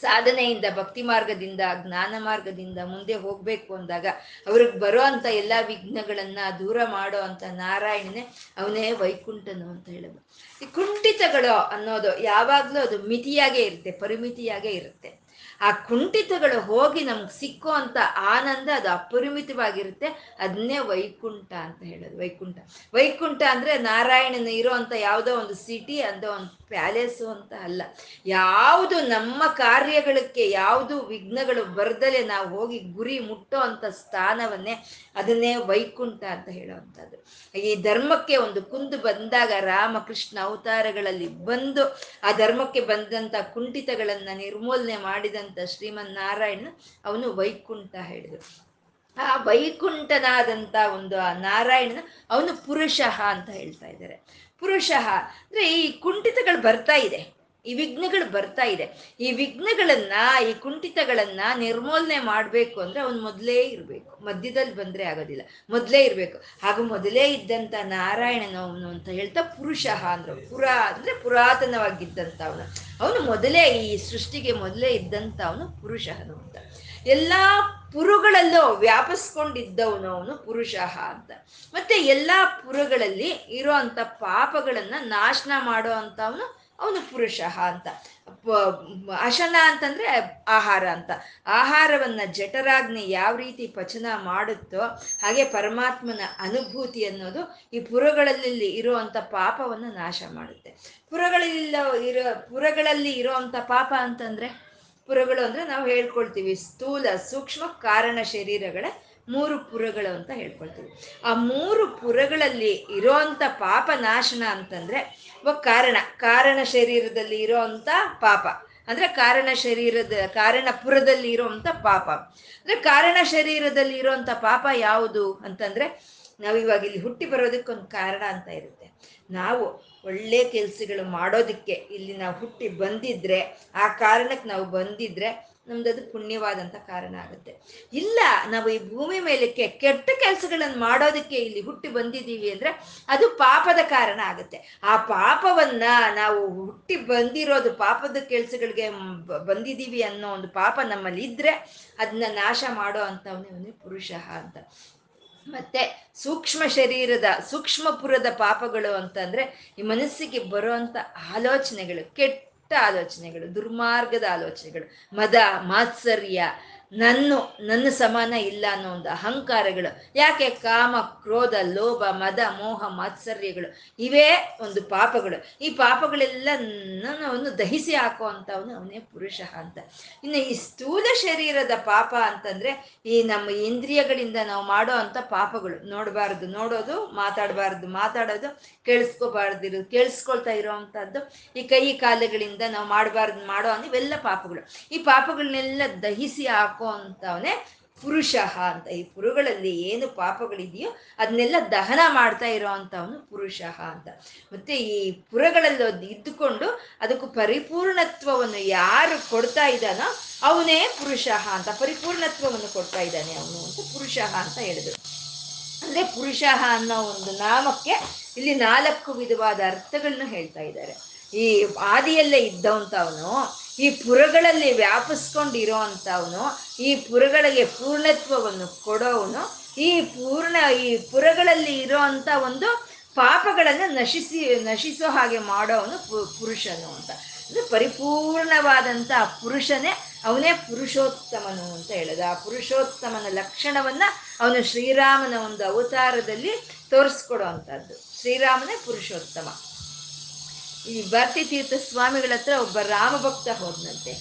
ಸಾಧನೆಯಿಂದ, 0.00 0.64
ಭಕ್ತಿ 0.76 1.02
ಮಾರ್ಗದಿಂದ, 1.02 1.62
ಜ್ಞಾನ 1.84 2.14
ಮಾರ್ಗದಿಂದ 2.18 2.78
ಮುಂದೆ 2.84 3.14
ಹೋಗ್ಬೇಕು 3.14 3.74
ಅಂದಾಗ 3.74 4.06
ಅವ್ರಿಗೆ 4.46 4.78
ಬರೋ 4.78 5.00
ಅಂತ 5.00 5.26
ಎಲ್ಲ 5.26 5.52
ವಿಘ್ನಗಳನ್ನ 5.66 6.38
ದೂರ 6.58 6.78
ಮಾಡೋ 6.84 7.18
ಅಂತ 7.18 7.42
ನಾರಾಯಣನೇ 7.54 8.24
ಅವನೇ 8.58 8.92
ವೈಕುಂಠನು 8.92 9.70
ಅಂತ 9.70 9.88
ಹೇಳೋದು. 9.88 10.20
ಈ 10.62 10.66
ಕುಂಠಿತಗಳು 10.66 11.54
ಅನ್ನೋದು 11.54 12.22
ಯಾವಾಗ್ಲೂ 12.22 12.80
ಅದು 12.80 12.98
ಮಿತಿಯಾಗೇ 13.02 13.62
ಇರುತ್ತೆ, 13.62 13.90
ಪರಿಮಿತಿಯಾಗೇ 13.90 14.70
ಇರುತ್ತೆ. 14.70 15.10
ಆ 15.60 15.70
ಕುಂಠಿತಗಳು 15.70 16.60
ಹೋಗಿ 16.60 17.00
ನಮ್ಗೆ 17.04 17.32
ಸಿಕ್ಕೋ 17.38 17.70
ಅಂತ 17.70 17.96
ಆನಂದ 18.16 18.68
ಅದು 18.76 18.88
ಅಪರಿಮಿತವಾಗಿರುತ್ತೆ. 18.88 20.08
ಅದನ್ನೇ 20.38 20.78
ವೈಕುಂಠ 20.78 21.52
ಅಂತ 21.52 21.82
ಹೇಳೋದು, 21.82 22.18
ವೈಕುಂಠ. 22.18 22.58
ವೈಕುಂಠ 22.94 23.42
ಅಂದ್ರೆ 23.50 23.78
ನಾರಾಯಣನ 23.78 24.50
ಇರೋ 24.60 24.70
ಅಂತ 24.70 24.92
ಯಾವುದೋ 25.00 25.32
ಒಂದು 25.36 25.54
ಸಿಟಿ 25.54 26.00
ಅಂತ 26.02 26.24
ಒಂದು 26.24 26.57
ಪ್ಯಾಲೇಸು 26.68 27.30
ಅಂತ 27.30 27.52
ಅಲ್ಲ. 27.62 27.82
ಯಾವುದು 28.26 29.00
ನಮ್ಮ 29.00 29.42
ಕಾರ್ಯಗಳಕ್ಕೆ 29.46 30.50
ಯಾವುದು 30.50 31.00
ವಿಘ್ನಗಳು 31.00 31.64
ಬರ್ದಲೆ 31.64 32.24
ನಾವು 32.24 32.48
ಹೋಗಿ 32.48 32.78
ಗುರಿ 32.78 33.18
ಮುಟ್ಟೋ 33.18 33.58
ಅಂತ 33.58 33.84
ಸ್ಥಾನವನ್ನೇ 33.84 34.74
ಅದನ್ನೇ 35.16 35.56
ವೈಕುಂಠ 35.56 36.24
ಅಂತ 36.24 36.48
ಹೇಳುವಂಥದ್ದು. 36.48 37.16
ಈ 37.58 37.74
ಧರ್ಮಕ್ಕೆ 37.74 38.36
ಒಂದು 38.36 38.62
ಕುಂದು 38.62 38.98
ಬಂದಾಗ 38.98 39.52
ರಾಮಕೃಷ್ಣ 39.60 40.38
ಅವತಾರಗಳಲ್ಲಿ 40.42 41.28
ಬಂದು 41.28 41.84
ಆ 42.22 42.32
ಧರ್ಮಕ್ಕೆ 42.32 42.80
ಬಂದಂತ 42.80 43.34
ಕುಂಠಿತಗಳನ್ನ 43.54 44.28
ನಿರ್ಮೂಲನೆ 44.34 44.96
ಮಾಡಿದಂತ 44.96 45.58
ಶ್ರೀಮನ್ 45.66 46.14
ನಾರಾಯಣ 46.14 46.66
ಅವನು 47.04 47.36
ವೈಕುಂಠ 47.36 47.94
ಹೇಳಿದರು. 47.94 48.68
ಆ 49.20 49.36
ವೈಕುಂಠನಾದಂಥ 49.36 50.74
ಒಂದು 50.94 51.20
ಆ 51.20 51.32
ನಾರಾಯಣನ 51.32 51.98
ಅವನು 52.30 52.66
ಪುರುಷ 52.66 53.00
ಅಂತ 53.24 53.50
ಹೇಳ್ತಾ 53.50 53.86
ಇದ್ದಾರೆ. 53.86 54.47
ಪುರುಷಃ. 54.60 55.08
ಅಂದ್ರೆ 55.08 55.80
ಈ 55.80 55.92
ಕುಂಠಿತಗಳು 55.92 56.62
ಬರ್ತಾ 56.62 56.96
ಇದೆ. 56.96 57.38
ಈ 57.66 57.74
ವಿಘ್ನಗಳು 57.74 58.32
ಬರ್ತಾ 58.32 58.64
ಇದೆ. 58.64 59.14
ಈ 59.20 59.32
ವಿಘ್ನಗಳನ್ನ, 59.32 60.12
ಈ 60.50 60.52
ಕುಂಠಿತಗಳನ್ನ 60.52 61.40
ನಿರ್ಮೂಲನೆ 61.58 62.18
ಮಾಡ್ಬೇಕು 62.18 62.80
ಅಂದ್ರೆ 62.80 63.00
ಅವ್ನು 63.00 63.22
ಮೊದಲೇ 63.22 63.62
ಇರ್ಬೇಕು. 63.62 64.24
ಮಧ್ಯದಲ್ಲಿ 64.24 64.74
ಬಂದ್ರೆ 64.74 65.04
ಆಗೋದಿಲ್ಲ. 65.04 65.42
ಮೊದಲೇ 65.70 66.04
ಇರ್ಬೇಕು. 66.04 66.38
ಹಾಗೂ 66.38 66.82
ಮೊದಲೇ 66.82 67.28
ಇದ್ದಂತ 67.28 67.74
ನಾರಾಯಣನವನು 67.82 68.88
ಅಂತ 68.88 69.08
ಹೇಳ್ತಾ 69.08 69.42
ಪುರುಷ 69.42 69.86
ಅಂದ್ರೆ 69.86 70.34
ಪುರ 70.34 70.64
ಅಂದ್ರೆ 70.64 71.22
ಪುರಾತನವಾಗಿದ್ದಂತ 71.22 72.42
ಅವನು 72.42 72.62
ಅವನು 73.00 73.20
ಮೊದಲೇ 73.20 73.62
ಈ 73.62 73.96
ಸೃಷ್ಟಿಗೆ 73.96 74.52
ಮೊದಲೇ 74.52 74.88
ಇದ್ದಂತ 74.88 75.40
ಅವನು 75.40 75.82
ಪುರುಷನು 75.82 76.34
ಅಂತ. 76.34 76.56
ಎಲ್ಲಾ 77.06 77.74
ಪುರುಗಳಲ್ಲೂ 77.92 78.72
ವ್ಯಾಪಿಸ್ಕೊಂಡಿದ್ದವನು 78.72 80.10
ಅವನು 80.10 80.36
ಪುರುಷಃ 80.36 80.98
ಅಂತ. 80.98 81.30
ಮತ್ತೆ 81.74 81.94
ಎಲ್ಲಾ 81.94 82.62
ಪುರುಗಳಲ್ಲಿ 82.64 83.28
ಇರೋ 83.28 83.72
ಅಂತ 83.72 83.98
ಪಾಪಗಳನ್ನ 83.98 84.94
ನಾಶನ 85.00 85.52
ಮಾಡೋ 85.58 85.90
ಅಂತವನು 85.90 86.68
ಅವನು 86.80 87.10
ಪುರುಷಃ 87.10 87.60
ಅಂತ. 87.60 87.86
ಅಶನ 89.20 89.56
ಅಂತಂದ್ರೆ 89.60 90.06
ಆಹಾರ 90.48 90.88
ಅಂತ. 90.88 91.10
ಆಹಾರವನ್ನ 91.46 92.20
ಜಠರಾಗ್ನಿ 92.32 93.10
ಯಾವ 93.10 93.36
ರೀತಿ 93.36 93.66
ಪಚನ 93.66 94.06
ಮಾಡುತ್ತೋ 94.24 94.80
ಹಾಗೆ 95.22 95.44
ಪರಮಾತ್ಮನ 95.44 96.20
ಅನುಭೂತಿ 96.38 97.04
ಅನ್ನೋದು 97.04 97.68
ಈ 97.72 97.80
ಪುರಗಳಲ್ಲಿ 97.80 98.66
ಇರುವಂತ 98.66 99.16
ಪಾಪವನ್ನು 99.16 99.94
ನಾಶ 99.94 100.22
ಮಾಡುತ್ತೆ. 100.32 100.70
ಪುರಗಳಲ್ಲಿ 101.10 102.08
ಇರೋ, 102.08 102.48
ಪುರಗಳಲ್ಲಿ 102.50 103.10
ಇರುವಂತ 103.10 103.56
ಪಾಪ 103.56 103.92
ಅಂತಂದ್ರೆ? 103.98 104.67
ಪುರಗಳು 105.08 105.44
ಅಂದ್ರೆ 105.46 105.64
ನಾವು 105.64 105.86
ಹೇಳ್ಕೊಳ್ತೀವಿ 105.88 106.54
ಸ್ಥೂಲ 106.54 107.06
ಸೂಕ್ಷ್ಮ 107.30 107.66
ಕಾರಣ 107.66 108.18
ಶರೀರಗಳ 108.22 108.84
ಮೂರು 109.28 109.58
ಪುರಗಳು 109.70 110.14
ಅಂತ 110.14 110.30
ಹೇಳ್ಕೊಳ್ತೀವಿ. 110.34 110.90
ಆ 111.24 111.34
ಮೂರು 111.34 111.86
ಪುರಗಳಲ್ಲಿ 111.86 112.72
ಇರೋಂಥ 112.90 113.42
ಪಾಪ 113.48 113.90
ನಾಶನ 114.00 114.42
ಅಂತಂದ್ರೆ 114.50 115.00
ಕಾರಣ 115.62 115.96
ಕಾರಣ 116.16 116.62
ಶರೀರದಲ್ಲಿ 116.62 117.36
ಇರೋಂಥ 117.36 117.88
ಪಾಪ. 118.20 118.46
ಅಂದ್ರೆ 118.88 119.08
ಕಾರಣ 119.08 119.48
ಶರೀರದ, 119.54 120.12
ಕಾರಣ 120.26 120.68
ಪುರದಲ್ಲಿ 120.84 121.32
ಇರೋಂಥ 121.32 121.68
ಪಾಪ. 121.68 122.08
ಅಂದ್ರೆ 122.10 122.76
ಕಾರಣ 122.76 123.16
ಶರೀರದಲ್ಲಿ 123.22 123.98
ಇರೋಂಥ 123.98 124.30
ಪಾಪ 124.30 124.66
ಯಾವುದು 124.76 125.32
ಅಂತಂದ್ರೆ 125.34 125.86
ನಾವು 126.40 126.56
ಇವಾಗ 126.56 126.84
ಇಲ್ಲಿ 126.84 127.00
ಹುಟ್ಟಿ 127.00 127.26
ಬರೋದಕ್ಕೊಂದು 127.26 127.84
ಕಾರಣ 127.84 128.22
ಅಂತ 128.22 128.48
ಇರುತ್ತೆ. 128.48 128.86
ನಾವು 129.30 129.64
ಒಳ್ಳೆ 130.08 130.40
ಕೆಲ್ಸಗಳು 130.54 131.04
ಮಾಡೋದಕ್ಕೆ 131.18 131.76
ಇಲ್ಲಿ 131.96 132.16
ನಾವು 132.22 132.34
ಹುಟ್ಟಿ 132.40 132.68
ಬಂದಿದ್ರೆ, 132.82 133.40
ಆ 133.82 133.86
ಕಾರಣಕ್ಕೆ 134.04 134.48
ನಾವು 134.54 134.66
ಬಂದಿದ್ರೆ 134.78 135.30
ನಮ್ದದು 135.70 136.02
ಪುಣ್ಯವಾದಂಥ 136.12 136.76
ಕಾರಣ 136.90 137.14
ಆಗುತ್ತೆ. 137.22 137.52
ಇಲ್ಲ, 137.92 138.18
ನಾವು 138.52 138.68
ಈ 138.74 138.78
ಭೂಮಿ 138.92 139.18
ಮೇಲೆ 139.26 139.46
ಕೆಟ್ಟ 139.58 140.08
ಕೆಲಸಗಳನ್ನು 140.22 140.78
ಮಾಡೋದಕ್ಕೆ 140.84 141.36
ಇಲ್ಲಿ 141.46 141.62
ಹುಟ್ಟಿ 141.66 141.88
ಬಂದಿದ್ದೀವಿ 141.96 142.48
ಅಂದ್ರೆ 142.54 142.70
ಅದು 143.14 143.26
ಪಾಪದ 143.42 143.80
ಕಾರಣ 143.94 144.20
ಆಗುತ್ತೆ. 144.30 144.58
ಆ 144.90 144.94
ಪಾಪವನ್ನ 145.12 145.84
ನಾವು 146.20 146.40
ಹುಟ್ಟಿ 146.58 146.96
ಬಂದಿರೋದು 147.12 147.72
ಪಾಪದ 147.84 148.22
ಕೆಲಸಗಳಿಗೆ 148.32 148.86
ಬಂದಿದ್ದೀವಿ 149.50 150.02
ಅನ್ನೋ 150.10 150.30
ಒಂದು 150.36 150.50
ಪಾಪ 150.60 150.78
ನಮ್ಮಲ್ಲಿ 150.92 151.24
ಇದ್ರೆ 151.30 151.54
ಅದನ್ನ 152.02 152.30
ನಾಶ 152.42 152.64
ಮಾಡೋ 152.80 153.02
ಅಂತವನೇ 153.10 153.72
ಪುರುಷ 153.84 154.10
ಅಂತ. 154.40 154.56
ಮತ್ತೆ 155.48 156.10
ಸೂಕ್ಷ್ಮ 156.14 156.62
ಶರೀರದ, 156.68 157.24
ಸೂಕ್ಷ್ಮಪುರದ 157.50 158.26
ಪಾಪಗಳು 158.38 158.94
ಅಂತಂದ್ರೆ 158.94 159.74
ಈ 159.78 159.82
ಮನಸ್ಸಿಗೆ 159.82 160.38
ಬರುವಂತ 160.38 160.96
ಆಲೋಚನೆಗಳು, 161.34 162.14
ಕೆಟ್ಟ 162.14 162.72
ಆಲೋಚನೆಗಳು, 162.86 163.54
ದುರ್ಮಾರ್ಗದ 163.54 164.24
ಆಲೋಚನೆಗಳು, 164.32 165.16
ಮದ, 165.16 165.34
ಮಾತ್ಸರ್ಯ 165.60 166.42
ನನ್ನ 166.92 167.32
ನನ್ನ 167.60 167.88
ಸಮಾನ 167.88 168.32
ಇಲ್ಲ 168.32 168.66
ಅನ್ನೋ 168.72 168.88
ಒಂದು 168.88 169.08
ಅಹಂಕಾರಗಳು. 169.08 170.12
ಯಾಕೆ? 170.14 170.50
ಕಾಮ, 170.50 170.96
ಕ್ರೋಧ, 171.00 171.54
ಲೋಭ, 171.62 172.04
ಮದ, 172.04 172.38
ಮೋಹ, 172.38 172.88
ಮಾತ್ಸರ್ಯಗಳು. 172.88 173.94
ಇವೇ 173.98 174.58
ಒಂದು 174.60 174.82
ಪಾಪಗಳು. 174.82 175.64
ಈ 175.64 175.70
ಪಾಪಗಳೆಲ್ಲ 175.70 176.48
ಅವನು 177.28 177.58
ದಹಿಸಿ 177.58 177.94
ಹಾಕೋ 177.94 178.24
ಅಂತವನು 178.24 178.76
ಅವನೇ 178.76 178.98
ಪುರುಷ 178.98 179.40
ಅಂತ. 179.56 179.78
ಇನ್ನು 180.24 180.38
ಈ 180.38 180.54
ಸ್ಥೂಲ 180.54 181.04
ಶರೀರದ 181.14 181.70
ಪಾಪ 181.84 182.14
ಅಂತಂದ್ರೆ 182.14 183.00
ಈ 183.06 183.22
ನಮ್ಮ 183.22 183.50
ಇಂದ್ರಿಯಗಳಿಂದ 183.50 184.36
ನಾವು 184.46 184.64
ಮಾಡೋ 184.66 184.92
ಅಂಥ 184.92 185.16
ಪಾಪಗಳು. 185.20 185.90
ನೋಡಬಾರ್ದು. 185.90 186.46
ನೋಡೋದು, 186.46 187.06
ಮಾತಾಡಬಾರ್ದು. 187.06 187.86
ಮಾತಾಡೋದು 187.86 188.60
ಕೇಳಿಸ್ಕೋಬಾರ್ದಿರೋದು 188.84 189.84
ಕೇಳಿಸ್ಕೊಳ್ತಾ 189.84 190.50
ಇರೋವಂಥದ್ದು 190.50 191.32
ಈ 191.56 191.62
ಕೈ 191.62 191.92
ಕಾಲುಗಳಿಂದ 191.92 192.62
ನಾವು 192.68 192.88
ಮಾಡಬಾರ್ದು, 192.88 193.46
ಮಾಡೋ 193.46 193.84
ಇವೆಲ್ಲ 193.86 194.14
ಪಾಪಗಳು. 194.22 194.62
ಈ 194.92 194.98
ಪಾಪಗಳನ್ನೆಲ್ಲ 194.98 195.82
ದಹಿಸಿ 196.02 196.46
ಹಾಕೋ 196.46 196.77
ಹಾಕೋ 196.78 196.98
ಅಂತವನೇ 196.98 197.52
ಪುರುಷ 198.02 198.34
ಅಂತ. 198.70 198.88
ಈ 198.88 199.02
ಪುರುಗಳಲ್ಲಿ 199.02 199.70
ಏನು 199.82 200.08
ಪಾಪಗಳಿದೆಯೋ 200.08 200.90
ಅದನ್ನೆಲ್ಲ 201.18 201.56
ದಹನ 201.70 202.00
ಮಾಡ್ತಾ 202.08 202.46
ಇರೋ 202.46 202.68
ಅಂತವನು 202.68 203.30
ಪುರುಷ 203.30 203.62
ಅಂತ. 203.92 204.08
ಮತ್ತೆ 204.52 204.76
ಈ 204.76 205.10
ಪುರಗಳಲ್ಲಿ 205.10 206.06
ಇದ್ದುಕೊಂಡು 206.06 206.68
ಅದಕ್ಕೂ 207.00 207.26
ಪರಿಪೂರ್ಣತ್ವವನ್ನು 207.26 208.58
ಯಾರು 208.58 209.30
ಕೊಡ್ತಾ 209.30 209.66
ಇದ್ದಾನೋ 209.66 210.08
ಅವನೇ 210.42 210.88
ಪುರುಷ 210.98 211.28
ಅಂತ. 211.52 211.68
ಪರಿಪೂರ್ಣತ್ವವನ್ನು 211.68 212.72
ಕೊಡ್ತಾ 212.72 213.00
ಇದ್ದಾನೆ 213.00 213.34
ಅವನು 213.34 213.64
ಅಂತ 213.64 213.80
ಪುರುಷ 213.92 214.18
ಅಂತ 214.18 214.58
ಹೇಳಿದ್ರು. 214.58 214.96
ಅಂದ್ರೆ 215.84 216.02
ಪುರುಷ 216.02 216.42
ಅನ್ನೋ 216.74 217.02
ಒಂದು 217.02 217.32
ನಾಮಕ್ಕೆ 217.32 217.94
ಇಲ್ಲಿ 218.36 218.54
ನಾಲ್ಕು 218.54 219.12
ವಿಧವಾದ 219.12 219.60
ಅರ್ಥಗಳನ್ನ 219.66 220.22
ಹೇಳ್ತಾ 220.24 220.60
ಇದ್ದಾರೆ. 220.60 220.94
ಈ 221.34 221.66
ಆದಿಯಲ್ಲೇ 221.80 222.38
ಇದ್ದವಂತವನು 222.38 223.32
ಈ 223.78 223.90
ಪುರಗಳಲ್ಲಿ 223.90 224.76
ವ್ಯಾಪಿಸ್ಕೊಂಡಿರೋ 224.76 225.76
ಅಂಥವನು 225.76 226.58
ಈ 226.82 226.94
ಪುರಗಳಿಗೆ 226.94 227.64
ಪೂರ್ಣತ್ವವನ್ನು 227.64 228.84
ಕೊಡೋವನು, 228.84 229.58
ಈ 229.80 230.00
ಪೂರ್ಣ, 230.00 230.56
ಈ 230.70 230.96
ಪುರಗಳಲ್ಲಿ 230.96 231.80
ಇರೋ 231.80 231.98
ಅಂತ 231.98 232.28
ಒಂದು 232.42 232.88
ಪಾಪಗಳನ್ನು 233.14 233.90
ನಶಿಸಿ, 233.90 234.54
ನಶಿಸೋ 234.54 235.10
ಹಾಗೆ 235.10 235.38
ಮಾಡೋವನು 235.38 236.10
ಪುರುಷನು 236.40 236.96
ಅಂತ. 236.96 237.10
ಅಂದ್ರೆ 237.10 237.68
ಪರಿಪೂರ್ಣವಾದಂಥ 237.68 239.10
ಪುರುಷನೇ 239.42 239.92
ಅವನೇ 240.24 240.52
ಪುರುಷೋತ್ತಮನು 240.52 241.74
ಅಂತ 241.74 241.90
ಹೇಳೋದು. 241.90 242.30
ಆ 242.30 242.34
ಪುರುಷೋತ್ತಮನ 242.34 243.26
ಲಕ್ಷಣವನ್ನ 243.30 244.02
ಅವನು 244.40 244.70
ಶ್ರೀರಾಮನ 244.70 245.36
ಒಂದು 245.36 245.64
ಅವತಾರದಲ್ಲಿ 245.64 246.52
ತೋರಿಸ್ಕೊಡೋ 246.90 247.44
ಅಂಥದ್ದು 247.44 248.20
ಶ್ರೀರಾಮನೇ 248.20 248.76
ಪುರುಷೋತ್ತಮ. 248.86 249.48
ಈ 250.88 251.10
ಭಾರತೀ 251.10 251.44
ತೀರ್ಥ 251.44 251.72
ಸ್ವಾಮಿಗಳ 251.90 252.32
ಹತ್ರ 252.34 252.52
ಒಬ್ಬ 252.60 252.78
ರಾಮಭಕ್ತ 252.78 253.48
ಹೋದ್ನಂತೆ. 253.58 254.12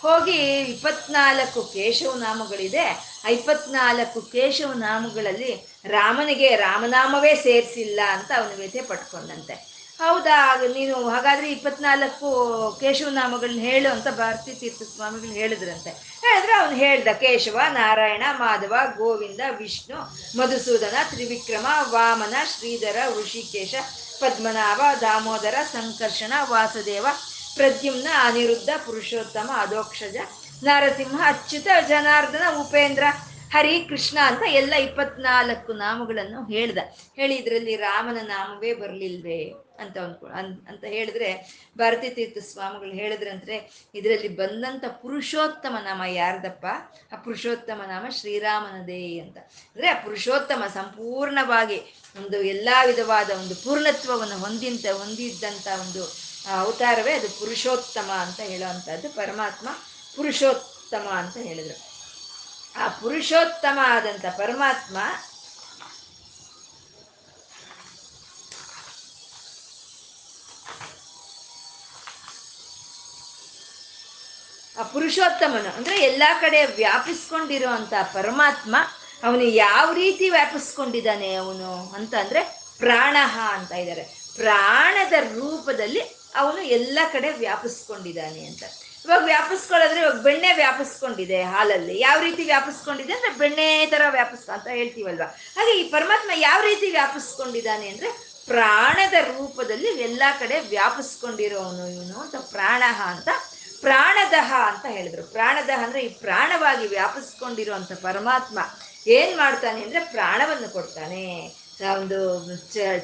ಹೋಗಿ 0.00 0.38
ಇಪ್ಪತ್ನಾಲ್ಕು 0.60 1.62
ಕೇಶವ 1.62 2.12
ನಾಮಗಳಿದೆ. 2.14 2.84
ಆ 3.24 3.28
ಇಪ್ಪತ್ನಾಲ್ಕು 3.28 4.20
ಕೇಶವ 4.20 4.72
ನಾಮಗಳಲ್ಲಿ 4.72 5.52
ರಾಮನಿಗೆ 5.84 6.56
ರಾಮನಾಮವೇ 6.56 7.34
ಸೇರಿಸಿಲ್ಲ 7.34 8.00
ಅಂತ 8.12 8.30
ಅವನು 8.36 8.56
ವ್ಯಥೆ 8.56 8.80
ಪಟ್ಕೊಂಡಂತೆ. 8.80 9.54
ಹೌದಾ, 9.98 10.56
ನೀನು 10.56 11.08
ಹಾಗಾದ್ರೆ 11.08 11.52
ಇಪ್ಪತ್ನಾಲ್ಕು 11.52 12.28
ಕೇಶವ 12.80 13.08
ನಾಮಗಳನ್ನ 13.08 13.60
ಹೇಳು 13.60 13.92
ಅಂತ 13.92 14.08
ಭಾರತೀ 14.08 14.52
ತೀರ್ಥ 14.52 14.82
ಸ್ವಾಮಿಗಳು 14.82 15.32
ಹೇಳಿದ್ರಂತೆ. 15.32 15.90
ಹೇಳಿದ್ರೆ 16.20 16.52
ಅವನು 16.52 16.76
ಹೇಳ್ದ, 16.76 17.08
ಕೇಶವ, 17.12 17.60
ನಾರಾಯಣ, 17.68 18.22
ಮಾಧವ, 18.38 18.74
ಗೋವಿಂದ, 18.96 19.40
ವಿಷ್ಣು, 19.56 19.98
ಮಧುಸೂದನ, 20.38 20.96
ತ್ರಿವಿಕ್ರಮ, 21.10 21.66
ವಾಮನ, 21.90 22.34
ಶ್ರೀಧರ, 22.44 22.96
ಋಷಿಕೇಶ 23.20 23.74
ಪದ್ಮನಾಭ, 24.20 24.80
ದಾಮೋದರ, 25.00 25.54
ಸಂಕರ್ಷಣ, 25.72 26.32
ವಾಸುದೇವ, 26.42 27.06
ಪ್ರದ್ಯುಮ್ನ, 27.56 28.08
ಅನಿರುದ್ಧ, 28.18 28.68
ಪುರುಷೋತ್ತಮ, 28.86 29.50
ಅಧೋಕ್ಷಜ, 29.60 30.16
ನರಸಿಂಹ, 30.62 31.20
ಅಚ್ಯುತ, 31.26 31.68
ಜನಾರ್ದನ, 31.88 32.44
ಉಪೇಂದ್ರ, 32.56 33.04
ಹರಿ 33.52 33.80
ಕೃಷ್ಣ 33.88 34.18
ಅಂತ 34.26 34.42
ಎಲ್ಲ 34.46 34.74
ಇಪ್ಪತ್ನಾಲ್ಕು 34.74 35.72
ನಾಮಗಳನ್ನು 35.72 36.40
ಹೇಳ್ದ. 36.44 36.78
ಹೇಳಿ, 37.16 37.34
ಇದರಲ್ಲಿ 37.34 37.76
ರಾಮನ 37.76 38.18
ನಾಮವೇ 38.22 38.72
ಬರಲಿಲ್ವೇ? 38.74 39.40
ಅಂತ 39.80 39.98
ಅಂದ್ಕೊ 39.98 40.26
ಅಂತ 40.68 40.84
ಹೇಳಿದ್ರೆ 40.84 41.60
ಭಾರತೀ 41.78 42.08
ತೀರ್ಥ 42.10 42.38
ಸ್ವಾಮಿಗಳು 42.38 42.92
ಹೇಳಿದ್ರಂದ್ರೆ 42.92 43.86
ಇದರಲ್ಲಿ 43.94 44.28
ಬಂದಂತ 44.28 44.84
ಪುರುಷೋತ್ತಮ 44.84 45.76
ನಾಮ 45.82 46.02
ಯಾರ್ದಪ್ಪ? 46.08 46.66
ಆ 47.12 47.16
ಪುರುಷೋತ್ತಮ 47.16 47.82
ನಾಮ 47.86 48.06
ಶ್ರೀರಾಮನದೇ 48.08 49.18
ಅಂತ. 49.18 49.38
ಅಂದ್ರೆ 49.38 49.88
ಆ 49.88 50.02
ಪುರುಷೋತ್ತಮ 50.02 50.64
ಸಂಪೂರ್ಣವಾಗಿ 50.74 51.76
ಒಂದು 52.16 52.42
ಎಲ್ಲಾ 52.42 52.84
ವಿಧವಾದ 52.84 53.30
ಒಂದು 53.30 53.54
ಪೂರ್ಣತ್ವವನ್ನು 53.54 54.38
ಹೊಂದಿಂತ 54.38 54.86
ಹೊಂದಿದ್ದಂತ 54.86 55.68
ಒಂದು 55.80 56.30
ಅವತಾರವೇ 56.50 57.12
ಅದು 57.12 57.40
ಪುರುಷೋತ್ತಮ 57.40 58.10
ಅಂತ 58.10 58.40
ಹೇಳೋವಂಥದ್ದು 58.40 59.08
ಪರಮಾತ್ಮ 59.08 59.68
ಪುರುಷೋತ್ತಮ 60.16 61.08
ಅಂತ 61.08 61.36
ಹೇಳಿದ್ರು. 61.36 61.90
ಆ 62.76 62.88
ಪುರುಷೋತ್ತಮ 62.88 63.78
ಆದಂಥ 63.82 64.24
ಪರಮಾತ್ಮ 64.26 64.96
ಪುರುಷೋತ್ತಮನು, 74.82 75.76
ಅಂದ್ರೆ 75.76 75.98
ಎಲ್ಲಾ 75.98 76.40
ಕಡೆ 76.40 76.66
ವ್ಯಾಪಿಸ್ಕೊಂಡಿರೋ 76.66 77.68
ಅಂತ 77.68 77.92
ಪರಮಾತ್ಮ, 78.12 78.76
ಅವನು 79.22 79.42
ಯಾವ 79.42 79.92
ರೀತಿ 79.92 80.30
ವ್ಯಾಪಿಸ್ಕೊಂಡಿದ್ದಾನೆ 80.30 81.34
ಅವನು 81.34 81.92
ಅಂತ 81.94 82.14
ಅಂದ್ರೆ 82.14 82.40
ಪ್ರಾಣಹ 82.78 83.38
ಅಂತ 83.52 83.72
ಇದ್ದಾರೆ. 83.72 84.02
ಪ್ರಾಣದ 84.36 85.12
ರೂಪದಲ್ಲಿ 85.12 86.00
ಅವನು 86.34 86.62
ಎಲ್ಲ 86.62 86.98
ಕಡೆ 87.12 87.30
ವ್ಯಾಪಿಸ್ಕೊಂಡಿದ್ದಾನೆ 87.30 88.46
ಅಂತ. 88.46 88.62
ಇವಾಗ 89.04 89.24
ವ್ಯಾಪಿಸ್ಕೊಳ್ಳೋದ್ರೆ 89.24 90.00
ಇವಾಗ 90.00 90.20
ಬೆಣ್ಣೆ 90.20 90.52
ವ್ಯಾಪಿಸ್ಕೊಂಡಿದೆ 90.52 91.42
ಹಾಲಲ್ಲಿ. 91.42 92.00
ಯಾವ 92.00 92.20
ರೀತಿ 92.20 92.44
ವ್ಯಾಪಿಸ್ಕೊಂಡಿದೆ 92.44 93.12
ಅಂದ್ರೆ 93.12 93.38
ಬೆಣ್ಣೆ 93.38 93.86
ತರ 93.86 94.02
ವ್ಯಾಪಿಸ್ 94.10 94.48
ಅಂತ 94.48 94.66
ಹೇಳ್ತೀವಲ್ವ? 94.66 95.22
ಹಾಗೆ 95.56 95.80
ಈ 95.80 95.90
ಪರಮಾತ್ಮ 95.90 96.30
ಯಾವ 96.34 96.62
ರೀತಿ 96.62 96.90
ವ್ಯಾಪಿಸ್ಕೊಂಡಿದ್ದಾನೆ 96.90 97.88
ಅಂದ್ರೆ 97.88 98.30
ಪ್ರಾಣದ 98.46 99.12
ರೂಪದಲ್ಲಿ 99.12 99.86
ಎಲ್ಲ 99.86 100.22
ಕಡೆ 100.40 100.60
ವ್ಯಾಪಿಸ್ಕೊಂಡಿರೋನು 100.60 101.88
ಇವನು 101.88 102.20
ಅಂತ 102.20 102.34
ಪ್ರಾಣಹ 102.36 103.02
ಅಂತ 103.06 103.28
ಪ್ರಾಣದಹ 103.80 104.52
ಅಂತ 104.66 104.86
ಹೇಳಿದ್ರು. 104.86 105.22
ಪ್ರಾಣದಹ 105.22 105.84
ಅಂದ್ರೆ 105.84 106.00
ಈ 106.00 106.08
ಪ್ರಾಣವಾಗಿ 106.08 106.86
ವ್ಯಾಪಿಸ್ಕೊಂಡಿರುವಂತ 106.86 107.92
ಪರಮಾತ್ಮ 107.92 108.58
ಏನ್ 109.06 109.38
ಮಾಡ್ತಾನೆ 109.38 109.82
ಅಂದ್ರೆ 109.82 110.00
ಪ್ರಾಣವನ್ನು 110.00 110.68
ಕೊಡ್ತಾನೆ. 110.72 111.60
ಒಂದು 111.94 112.18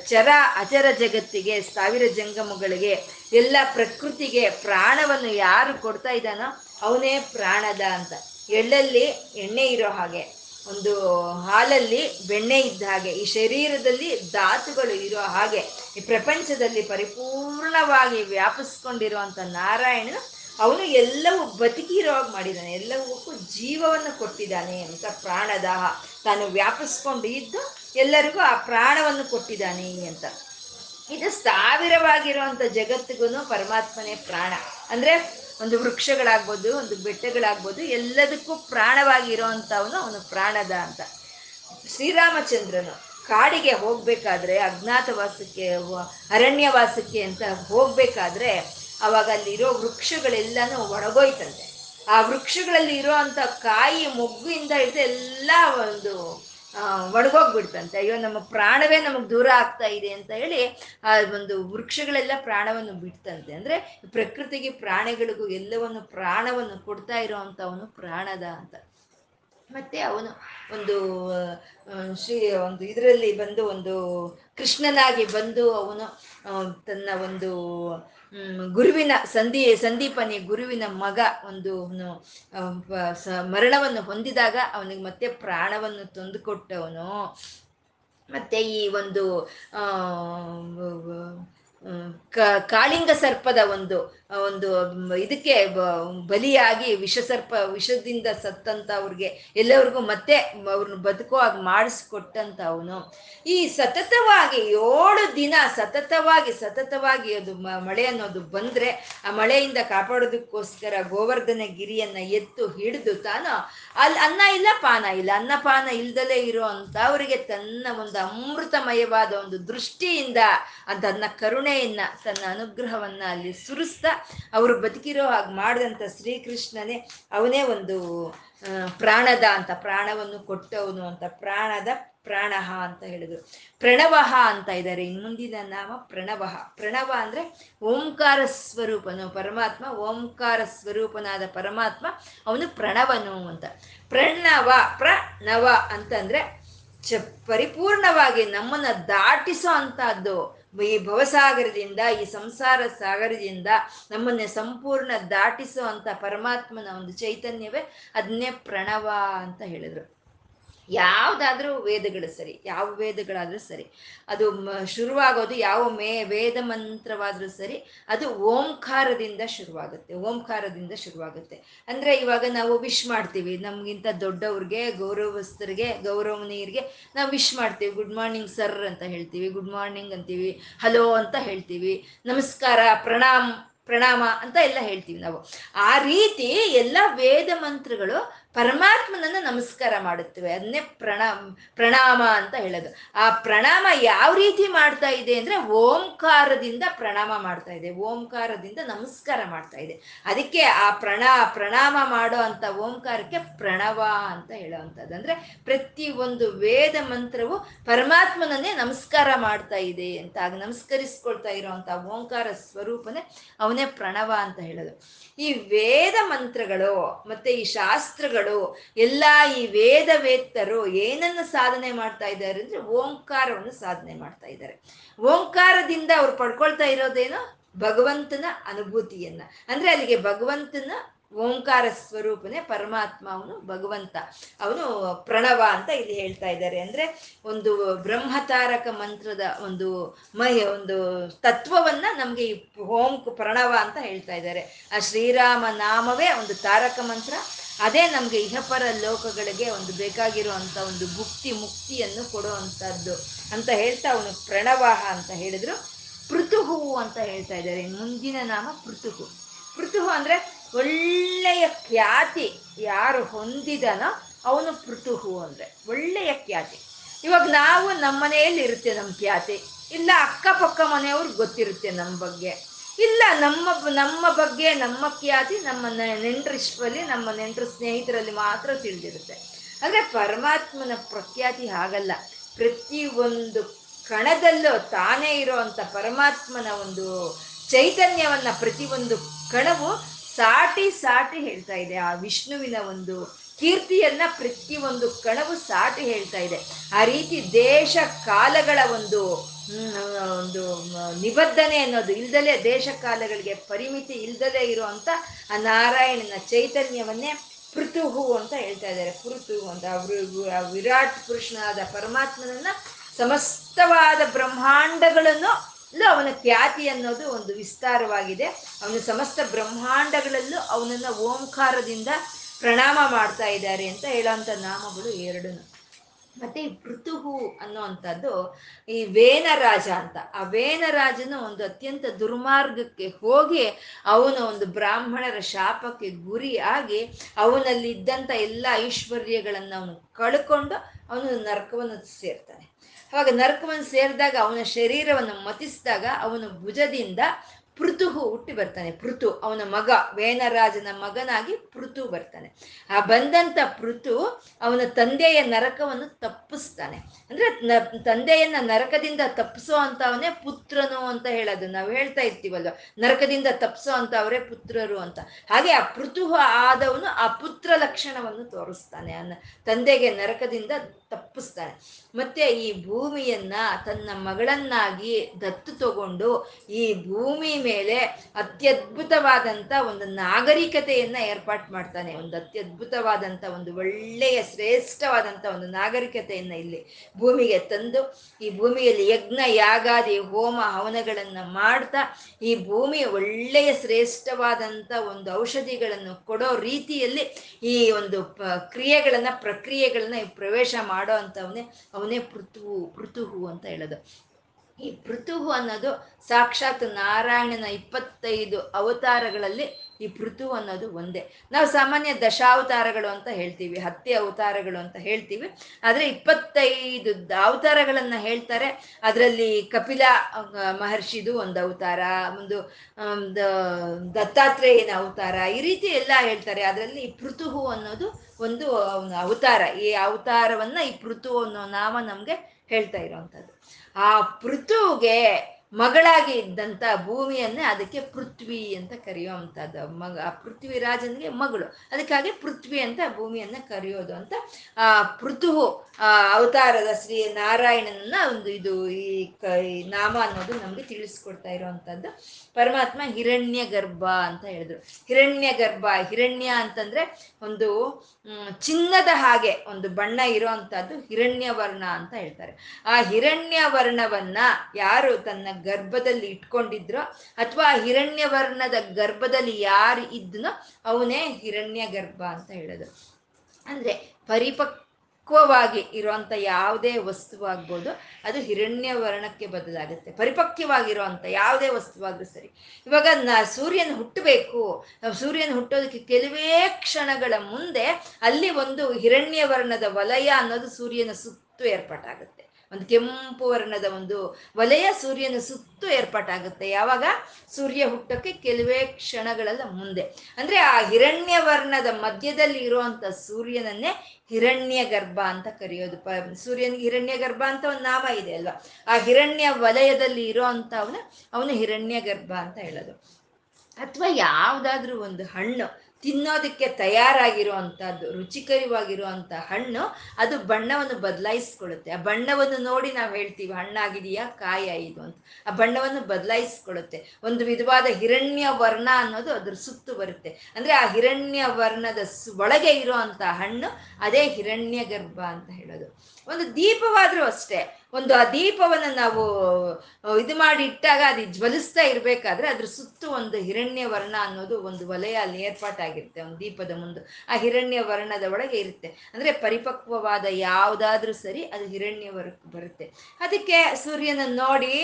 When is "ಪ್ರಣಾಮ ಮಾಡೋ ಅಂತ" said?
201.55-202.65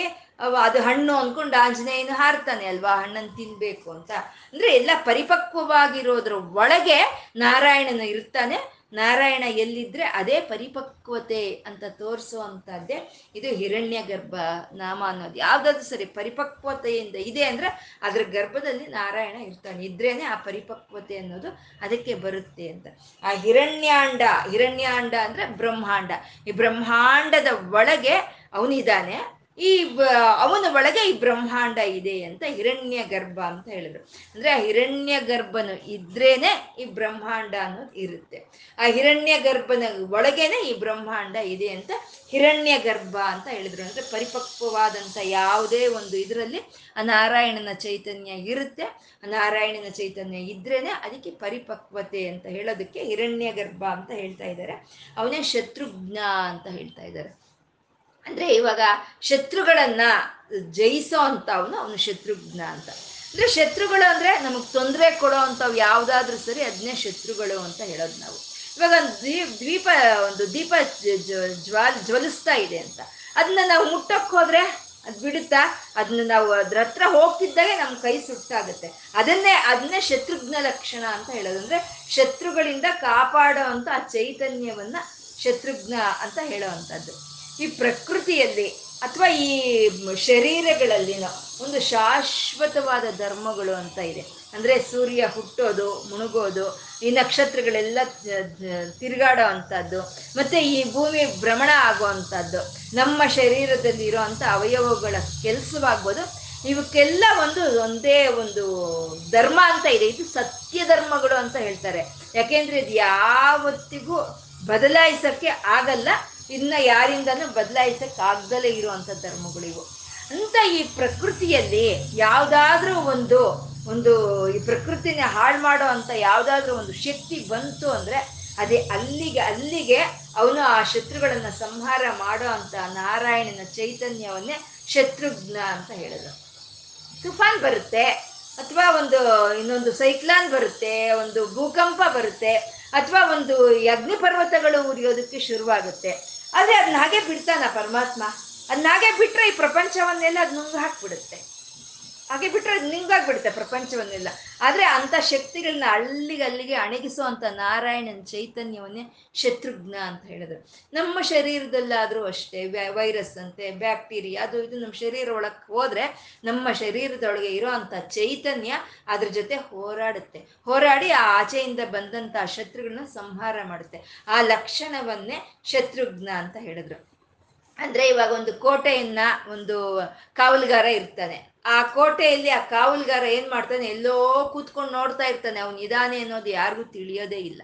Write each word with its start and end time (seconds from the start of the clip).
ಅದು 0.66 0.78
ಹಣ್ಣು 0.82 1.14
ಅಂದ್ಕೊಂಡು 1.16 1.56
ಆಂಜನೇಯನು 1.64 2.14
ಹಾರ್ತಾನೆ, 2.14 2.64
ಅಲ್ವಾ 2.66 2.94
ಹಣ್ಣನ್ನು 3.02 3.32
ತಿನ್ಬೇಕು 3.36 3.90
ಅಂತ. 3.90 4.10
ಅಂದ್ರೆ 4.52 4.70
ಎಲ್ಲ 4.74 4.90
ಪರಿಪಕ್ವವಾಗಿರೋದ್ರ 5.04 6.32
ಒಳಗೆ 6.62 7.00
ನಾರಾಯಣನು 7.36 8.06
ಇರ್ತಾನೆ 8.14 8.81
ನಾರಾಯಣ 8.92 9.42
ಎಲ್ಲಿದ್ರೆ 9.42 10.04
ಅದೇ 10.04 10.40
ಪರಿಪಕ್ವತೆ 10.40 11.52
ಅಂತ 11.66 11.84
ತೋರಿಸುವಂಥದ್ದೇ 11.98 13.12
ಇದು 13.34 13.48
ಹಿರಣ್ಯ 13.48 14.02
ಗರ್ಭ 14.02 14.34
ನಾಮ 14.74 15.04
ಅನ್ನೋದು. 15.06 15.38
ಯಾವ್ದಾದ್ರು 15.38 15.82
ಸರಿ 15.82 16.04
ಪರಿಪಕ್ವತೆಯಿಂದ 16.04 17.14
ಇದೆ 17.14 17.44
ಅಂದ್ರೆ 17.44 17.98
ಅದ್ರ 18.02 18.22
ಗರ್ಭದಲ್ಲಿ 18.22 18.86
ನಾರಾಯಣ 18.86 19.36
ಇರ್ತಾನೆ. 19.36 19.84
ಇದ್ರೇನೆ 19.84 20.24
ಆ 20.24 20.34
ಪರಿಪಕ್ವತೆ 20.34 21.18
ಅನ್ನೋದು 21.18 21.48
ಅದಕ್ಕೆ 21.82 22.14
ಬರುತ್ತೆ 22.14 22.68
ಅಂತ. 22.68 22.86
ಆ 23.24 23.32
ಹಿರಣ್ಯಾಂಡ 23.32 24.22
ಹಿರಣ್ಯಾಂಡ 24.50 25.14
ಅಂದ್ರೆ 25.14 25.46
ಬ್ರಹ್ಮಾಂಡ. 25.46 26.10
ಈ 26.48 26.50
ಬ್ರಹ್ಮಾಂಡದ 26.52 27.74
ಒಳಗೆ 27.74 28.42
ಅವನಿದ್ದಾನೆ 28.52 29.31
ಈ 29.58 29.98
ಅವನ 30.36 30.64
ಒಳಗೆ 30.74 31.10
ಈ 31.10 31.12
ಬ್ರಹ್ಮಾಂಡ 31.12 31.78
ಇದೆ 31.78 32.22
ಅಂತ 32.22 32.42
ಹಿರಣ್ಯ 32.46 33.02
ಗರ್ಭ 33.02 33.40
ಅಂತ 33.40 33.68
ಹೇಳಿದ್ರು. 33.68 34.02
ಅಂದ್ರೆ 34.34 34.50
ಆ 34.50 34.58
ಹಿರಣ್ಯ 34.58 35.20
ಗರ್ಭನು 35.20 35.90
ಇದ್ರೇನೆ 35.90 36.76
ಈ 36.78 36.84
ಬ್ರಹ್ಮಾಂಡ 36.84 37.54
ಅನ್ನೋದು 37.64 37.92
ಇರುತ್ತೆ. 37.92 38.38
ಆ 38.78 38.86
ಹಿರಣ್ಯ 38.86 39.38
ಗರ್ಭನ 39.38 39.82
ಒಳಗೇನೆ 40.10 40.68
ಈ 40.68 40.78
ಬ್ರಹ್ಮಾಂಡ 40.78 41.36
ಇದೆ 41.36 41.68
ಅಂತ 41.68 41.90
ಹಿರಣ್ಯ 42.30 42.78
ಗರ್ಭ 42.78 43.16
ಅಂತ 43.16 43.48
ಹೇಳಿದ್ರು. 43.48 43.82
ಅಂದ್ರೆ 43.82 44.02
ಪರಿಪಕ್ವವಾದಂಥ 44.10 45.18
ಯಾವುದೇ 45.22 45.86
ಒಂದು 45.86 46.16
ಇದರಲ್ಲಿ 46.16 46.58
ಆ 46.96 47.02
ನಾರಾಯಣನ 47.02 47.72
ಚೈತನ್ಯ 47.72 48.30
ಇರುತ್ತೆ. 48.30 48.82
ಆ 49.24 49.26
ನಾರಾಯಣನ 49.26 49.88
ಚೈತನ್ಯ 49.88 50.38
ಇದ್ರೇನೆ 50.38 50.90
ಅದಕ್ಕೆ 50.90 51.30
ಪರಿಪಕ್ವತೆ 51.30 52.28
ಅಂತ 52.28 52.46
ಹೇಳೋದಕ್ಕೆ 52.46 53.02
ಹಿರಣ್ಯ 53.04 53.52
ಗರ್ಭ 53.52 53.84
ಅಂತ 53.84 54.10
ಹೇಳ್ತಾ 54.10 54.44
ಇದ್ದಾರೆ. 54.44 54.72
ಅವನೇ 55.16 55.42
ಶತ್ರುಘ್ನ 55.42 56.18
ಅಂತ 56.24 56.66
ಹೇಳ್ತಾ 56.66 57.02
ಇದ್ದಾರೆ. 57.02 57.41
ಅಂದ್ರೆ 58.26 58.54
ಇವಾಗ 58.54 58.80
ಶತ್ರುಗಳನ್ನ 59.20 60.00
ಜಯಿಸೋ 60.70 61.20
ಅಂತ 61.20 61.50
ಅವನು 61.50 61.76
ಅವನು 61.76 61.96
ಶತ್ರುಘ್ನ 61.96 62.60
ಅಂತ. 62.64 62.88
ಅಂದ್ರೆ 62.88 63.48
ಶತ್ರುಗಳು 63.48 64.14
ಅಂದ್ರೆ 64.14 64.38
ನಮಗೆ 64.38 64.72
ತೊಂದರೆ 64.72 65.10
ಕೊಡೋ 65.10 65.36
ಅಂಥವು 65.36 65.76
ಯಾವ್ದಾದ್ರು 65.76 66.38
ಸರಿ 66.38 66.62
ಅದನ್ನೇ 66.62 66.94
ಶತ್ರುಗಳು 66.94 67.60
ಅಂತ 67.60 67.80
ಹೇಳೋದು 67.80 68.20
ನಾವು. 68.20 68.52
ಇವಾಗ 68.76 68.92
ಒಂದು 69.04 69.18
ದ್ವೀಪ 69.18 69.48
ದ್ವೀಪ 69.58 69.88
ಒಂದು 70.24 70.52
ದೀಪ 70.52 70.74
ಜ್ವಾಲ್, 71.64 72.04
ಜ್ವಲಿಸ್ತಾ 72.04 72.54
ಇದೆ 72.54 72.78
ಅಂತ. 72.78 73.00
ಅದನ್ನ 73.36 73.58
ನಾವು 73.66 73.90
ಮುಟ್ಟಕ್ಕೆ 73.90 74.36
ಹೋದ್ರೆ 74.36 74.92
ಅದು 75.04 75.20
ಬಿಡುತ್ತಾ? 75.20 75.92
ಅದನ್ನ 75.96 76.20
ನಾವು 76.24 76.52
ಅದ್ರ 76.52 76.78
ಹತ್ರ 76.78 77.02
ಹೋಗ್ತಿದ್ದಾಗೆ 77.10 77.76
ನಮ್ಮ 77.76 77.98
ಕೈ 77.98 78.20
ಸುಟ್ಟಾಗುತ್ತೆ. 78.20 79.10
ಅದನ್ನೇ 79.14 79.50
ಅದನ್ನೇ 79.50 80.00
ಶತ್ರುಘ್ನ 80.00 80.56
ಲಕ್ಷಣ 80.60 81.04
ಅಂತ 81.04 81.30
ಹೇಳೋದು. 81.30 81.58
ಅಂದ್ರೆ 81.58 82.06
ಶತ್ರುಗಳಿಂದ 82.10 82.84
ಕಾಪಾಡೋ 83.00 83.60
ಅಂತ 83.60 83.88
ಆ 83.94 83.98
ಚೈತನ್ಯವನ್ನ 83.98 84.96
ಶತ್ರುಘ್ನ 85.40 85.94
ಅಂತ 86.20 86.38
ಹೇಳೋ 86.42 86.70
ಅಂಥದ್ದು. 86.70 87.31
ಈ 87.62 87.66
ಪ್ರಕೃತಿಯಲ್ಲಿ 87.66 88.68
ಅಥವಾ 89.02 89.28
ಈ 89.46 89.50
ಶರೀರಗಳಲ್ಲಿನ 90.26 91.26
ಒಂದು 91.60 91.78
ಶಾಶ್ವತವಾದ 91.80 93.04
ಧರ್ಮಗಳು 93.18 93.74
ಅಂತ 93.74 93.98
ಇದೆ. 93.98 94.22
ಅಂದ್ರೆ 94.52 94.74
ಸೂರ್ಯ 94.90 95.22
ಹುಟ್ಟೋದು, 95.34 95.86
ಮುಣುಗೋದು, 96.10 96.66
ಈ 97.02 97.10
ನಕ್ಷತ್ರಗಳೆಲ್ಲ 97.10 97.98
ತಿರುಗಾಡೋ 98.98 99.44
ಅಂಥದ್ದು 99.46 100.00
ಮತ್ತೆ 100.36 100.58
ಈ 100.72 100.78
ಭೂಮಿ 100.92 101.22
ಭ್ರಮಣ 101.40 101.70
ಆಗುವಂಥದ್ದು, 101.88 102.60
ನಮ್ಮ 102.96 103.22
ಶರೀರದಲ್ಲಿ 103.34 104.04
ಇರೋವಂಥ 104.06 104.42
ಅವಯವಗಳ 104.52 105.16
ಕೆಲಸವಾಗ್ಬೋದು. 105.42 106.24
ಇವಕ್ಕೆಲ್ಲ 106.68 107.24
ಒಂದು 107.42 107.62
ಒಂದೇ 107.82 108.18
ಒಂದು 108.42 108.64
ಧರ್ಮ 109.30 109.60
ಅಂತ 109.70 109.86
ಇದೆ. 109.86 110.06
ಇದು 110.06 110.24
ಸತ್ಯ 110.32 110.84
ಧರ್ಮಗಳು 110.86 111.36
ಅಂತ 111.36 111.56
ಹೇಳ್ತಾರೆ. 111.56 112.02
ಯಾಕೆಂದರೆ 112.34 112.78
ಇದು 112.78 112.94
ಯಾವತ್ತಿಗೂ 112.96 114.18
ಬದಲಾಯಿಸೋಕ್ಕೆ 114.66 115.50
ಆಗಲ್ಲ. 115.78 116.08
ಇನ್ನ 116.50 116.74
ಯಾರಿಂದನೂ 116.78 117.46
ಬದಲಾಯಿಸೋಕ್ಕಾಗ್ದಲೇ 117.46 118.70
ಇರುವಂಥ 118.70 119.10
ಧರ್ಮಗಳಿವು 119.22 119.84
ಅಂತ 120.34 120.56
ಈ 120.76 120.82
ಪ್ರಕೃತಿಯಲ್ಲಿ 120.82 121.86
ಯಾವುದಾದ್ರೂ 122.14 122.94
ಒಂದು 122.94 123.40
ಒಂದು 123.92 124.12
ಈ 124.56 124.58
ಪ್ರಕೃತಿನ 124.58 125.20
ಹಾಳು 125.26 125.62
ಮಾಡೋ 125.62 125.84
ಅಂತ 125.84 126.10
ಯಾವುದಾದ್ರೂ 126.14 126.76
ಒಂದು 126.76 126.92
ಶಕ್ತಿ 126.92 127.38
ಬಂತು 127.48 127.90
ಅಂದ್ರೆ 127.90 128.18
ಅದೇ 128.58 128.76
ಅಲ್ಲಿಗೆ 128.76 129.40
ಅಲ್ಲಿಗೆ 129.40 130.00
ಅವನು 130.36 130.60
ಆ 130.60 130.82
ಶತ್ರುಗಳನ್ನ 130.82 131.48
ಸಂಹಾರ 131.48 132.02
ಮಾಡೋ 132.18 132.48
ಅಂತ 132.48 132.74
ನಾರಾಯಣನ 132.74 133.64
ಚೈತನ್ಯವನ್ನೇ 133.76 134.56
ಶತ್ರುಘ್ನ 134.88 135.56
ಅಂತ 135.74 135.90
ಹೇಳಿದ್ರು. 135.90 136.32
ತುಫಾನ್ 137.22 137.62
ಬರುತ್ತೆ, 137.62 138.04
ಅಥವಾ 138.58 138.98
ಒಂದು 139.00 139.18
ಇನ್ನೊಂದು 139.58 139.92
ಸೈಕ್ಲಾನ್ 139.92 140.50
ಬರುತ್ತೆ, 140.50 141.10
ಒಂದು 141.10 141.54
ಭೂಕಂಪ 141.54 142.02
ಬರುತ್ತೆ, 142.16 142.54
ಅಥವಾ 142.92 143.20
ಒಂದು 143.36 143.56
ಅಗ್ನಿ 143.88 144.16
ಪರ್ವತಗಳು 144.16 144.90
ಉರಿಯೋದಕ್ಕೆ 144.90 145.38
ಶುರುವಾಗುತ್ತೆ. 145.38 146.31
ಆದರೆ 146.52 146.74
ಅದನ್ನ 146.74 146.96
ಹಾಗೆ 146.98 147.20
ಬಿಡ್ತಾನ 147.20 147.62
ಪರಮಾತ್ಮ. 147.74 148.22
ಅದನ್ನ 148.70 148.86
ಹಾಗೆ 148.90 149.18
ಬಿಟ್ರೆ 149.18 149.48
ಈ 149.48 149.50
ಪ್ರಪಂಚವನ್ನೆಲ್ಲ 149.50 150.38
ಅದು 150.40 150.54
ನುಂಗ್ 150.54 150.76
ಹಾಕ್ಬಿಡುತ್ತೆ. 150.76 151.51
ಹಾಗೆ 152.32 152.48
ಅದು 152.48 152.88
ನಿಂಗಾಗ್ಬಿಡುತ್ತೆ 152.88 153.50
ಪ್ರಪಂಚವನ್ನೆಲ್ಲ. 153.50 154.28
ಆದರೆ 154.60 154.84
ಅಂಥ 154.84 155.14
ಶಕ್ತಿಗಳನ್ನ 155.20 155.84
ಅಲ್ಲಿಗೆ 155.90 156.42
ಅಲ್ಲಿಗೆ 156.42 156.74
ಅಣಗಿಸುವಂಥ 156.74 157.44
ನಾರಾಯಣನ 157.44 158.24
ಚೈತನ್ಯವನ್ನೇ 158.24 159.16
ಶತ್ರುಘ್ನ 159.34 159.94
ಅಂತ 160.06 160.24
ಹೇಳಿದ್ರು. 160.24 160.66
ನಮ್ಮ 160.92 161.20
ಶರೀರದಲ್ಲಾದರೂ 161.20 162.24
ಅಷ್ಟೇ 162.24 162.68
ವೈರಸ್ 162.68 163.38
ಅಂತೆ, 163.38 163.70
ಬ್ಯಾಕ್ಟೀರಿಯಾ, 163.70 164.42
ಅದು 164.42 164.62
ಇದು 164.62 164.80
ನಮ್ಮ 164.80 164.92
ಶರೀರ 164.92 165.30
ಒಳಗೆ 165.30 165.66
ಹೋದ್ರೆ 165.66 166.38
ನಮ್ಮ 166.44 166.72
ಶರೀರದೊಳಗೆ 166.72 167.46
ಇರೋ 167.46 167.70
ಅಂಥ 167.70 167.94
ಚೈತನ್ಯ 167.94 168.72
ಅದ್ರ 169.06 169.28
ಜೊತೆ 169.28 169.54
ಹೋರಾಡುತ್ತೆ. 169.54 170.38
ಹೋರಾಡಿ 170.38 171.10
ಆ 171.10 171.40
ಆಚೆಯಿಂದ 171.40 171.80
ಬಂದಂಥ 171.90 172.36
ಶತ್ರುಗಳನ್ನ 172.44 173.04
ಸಂಹಾರ 173.04 173.62
ಮಾಡುತ್ತೆ. 173.64 174.24
ಆ 174.28 174.40
ಲಕ್ಷಣವನ್ನೇ 174.40 175.60
ಶತ್ರುಘ್ನ 175.64 176.28
ಅಂತ 176.34 176.56
ಹೇಳಿದ್ರು. 176.60 177.11
ಅಂದ್ರೆ 177.84 178.04
ಇವಾಗ 178.08 178.32
ಒಂದು 178.32 178.52
ಕೋಟೆಯನ್ನ 178.54 179.18
ಒಂದು 179.52 179.76
ಕಾವಲುಗಾರ 180.34 180.84
ಇರ್ತಾನೆ. 180.84 181.38
ಆ 181.74 181.82
ಕೋಟೆಯಲ್ಲಿ 181.82 182.50
ಆ 182.50 182.60
ಕಾವಲುಗಾರ 182.70 183.24
ಏನ್ 183.36 183.50
ಮಾಡ್ತಾನೆ? 183.50 183.86
ಎಲ್ಲೋ 183.86 184.16
ಕೂತ್ಕೊಂಡು 184.52 184.92
ನೋಡ್ತಾ 184.92 185.24
ಇರ್ತಾನೆ. 185.24 185.60
ಅವ್ನು 185.60 185.78
ಇದಾನೆ 185.78 186.18
ಅನ್ನೋದು 186.20 186.50
ಯಾರಿಗೂ 186.50 186.84
ತಿಳಿಯೋದೇ 186.96 187.40
ಇಲ್ಲ. 187.50 187.62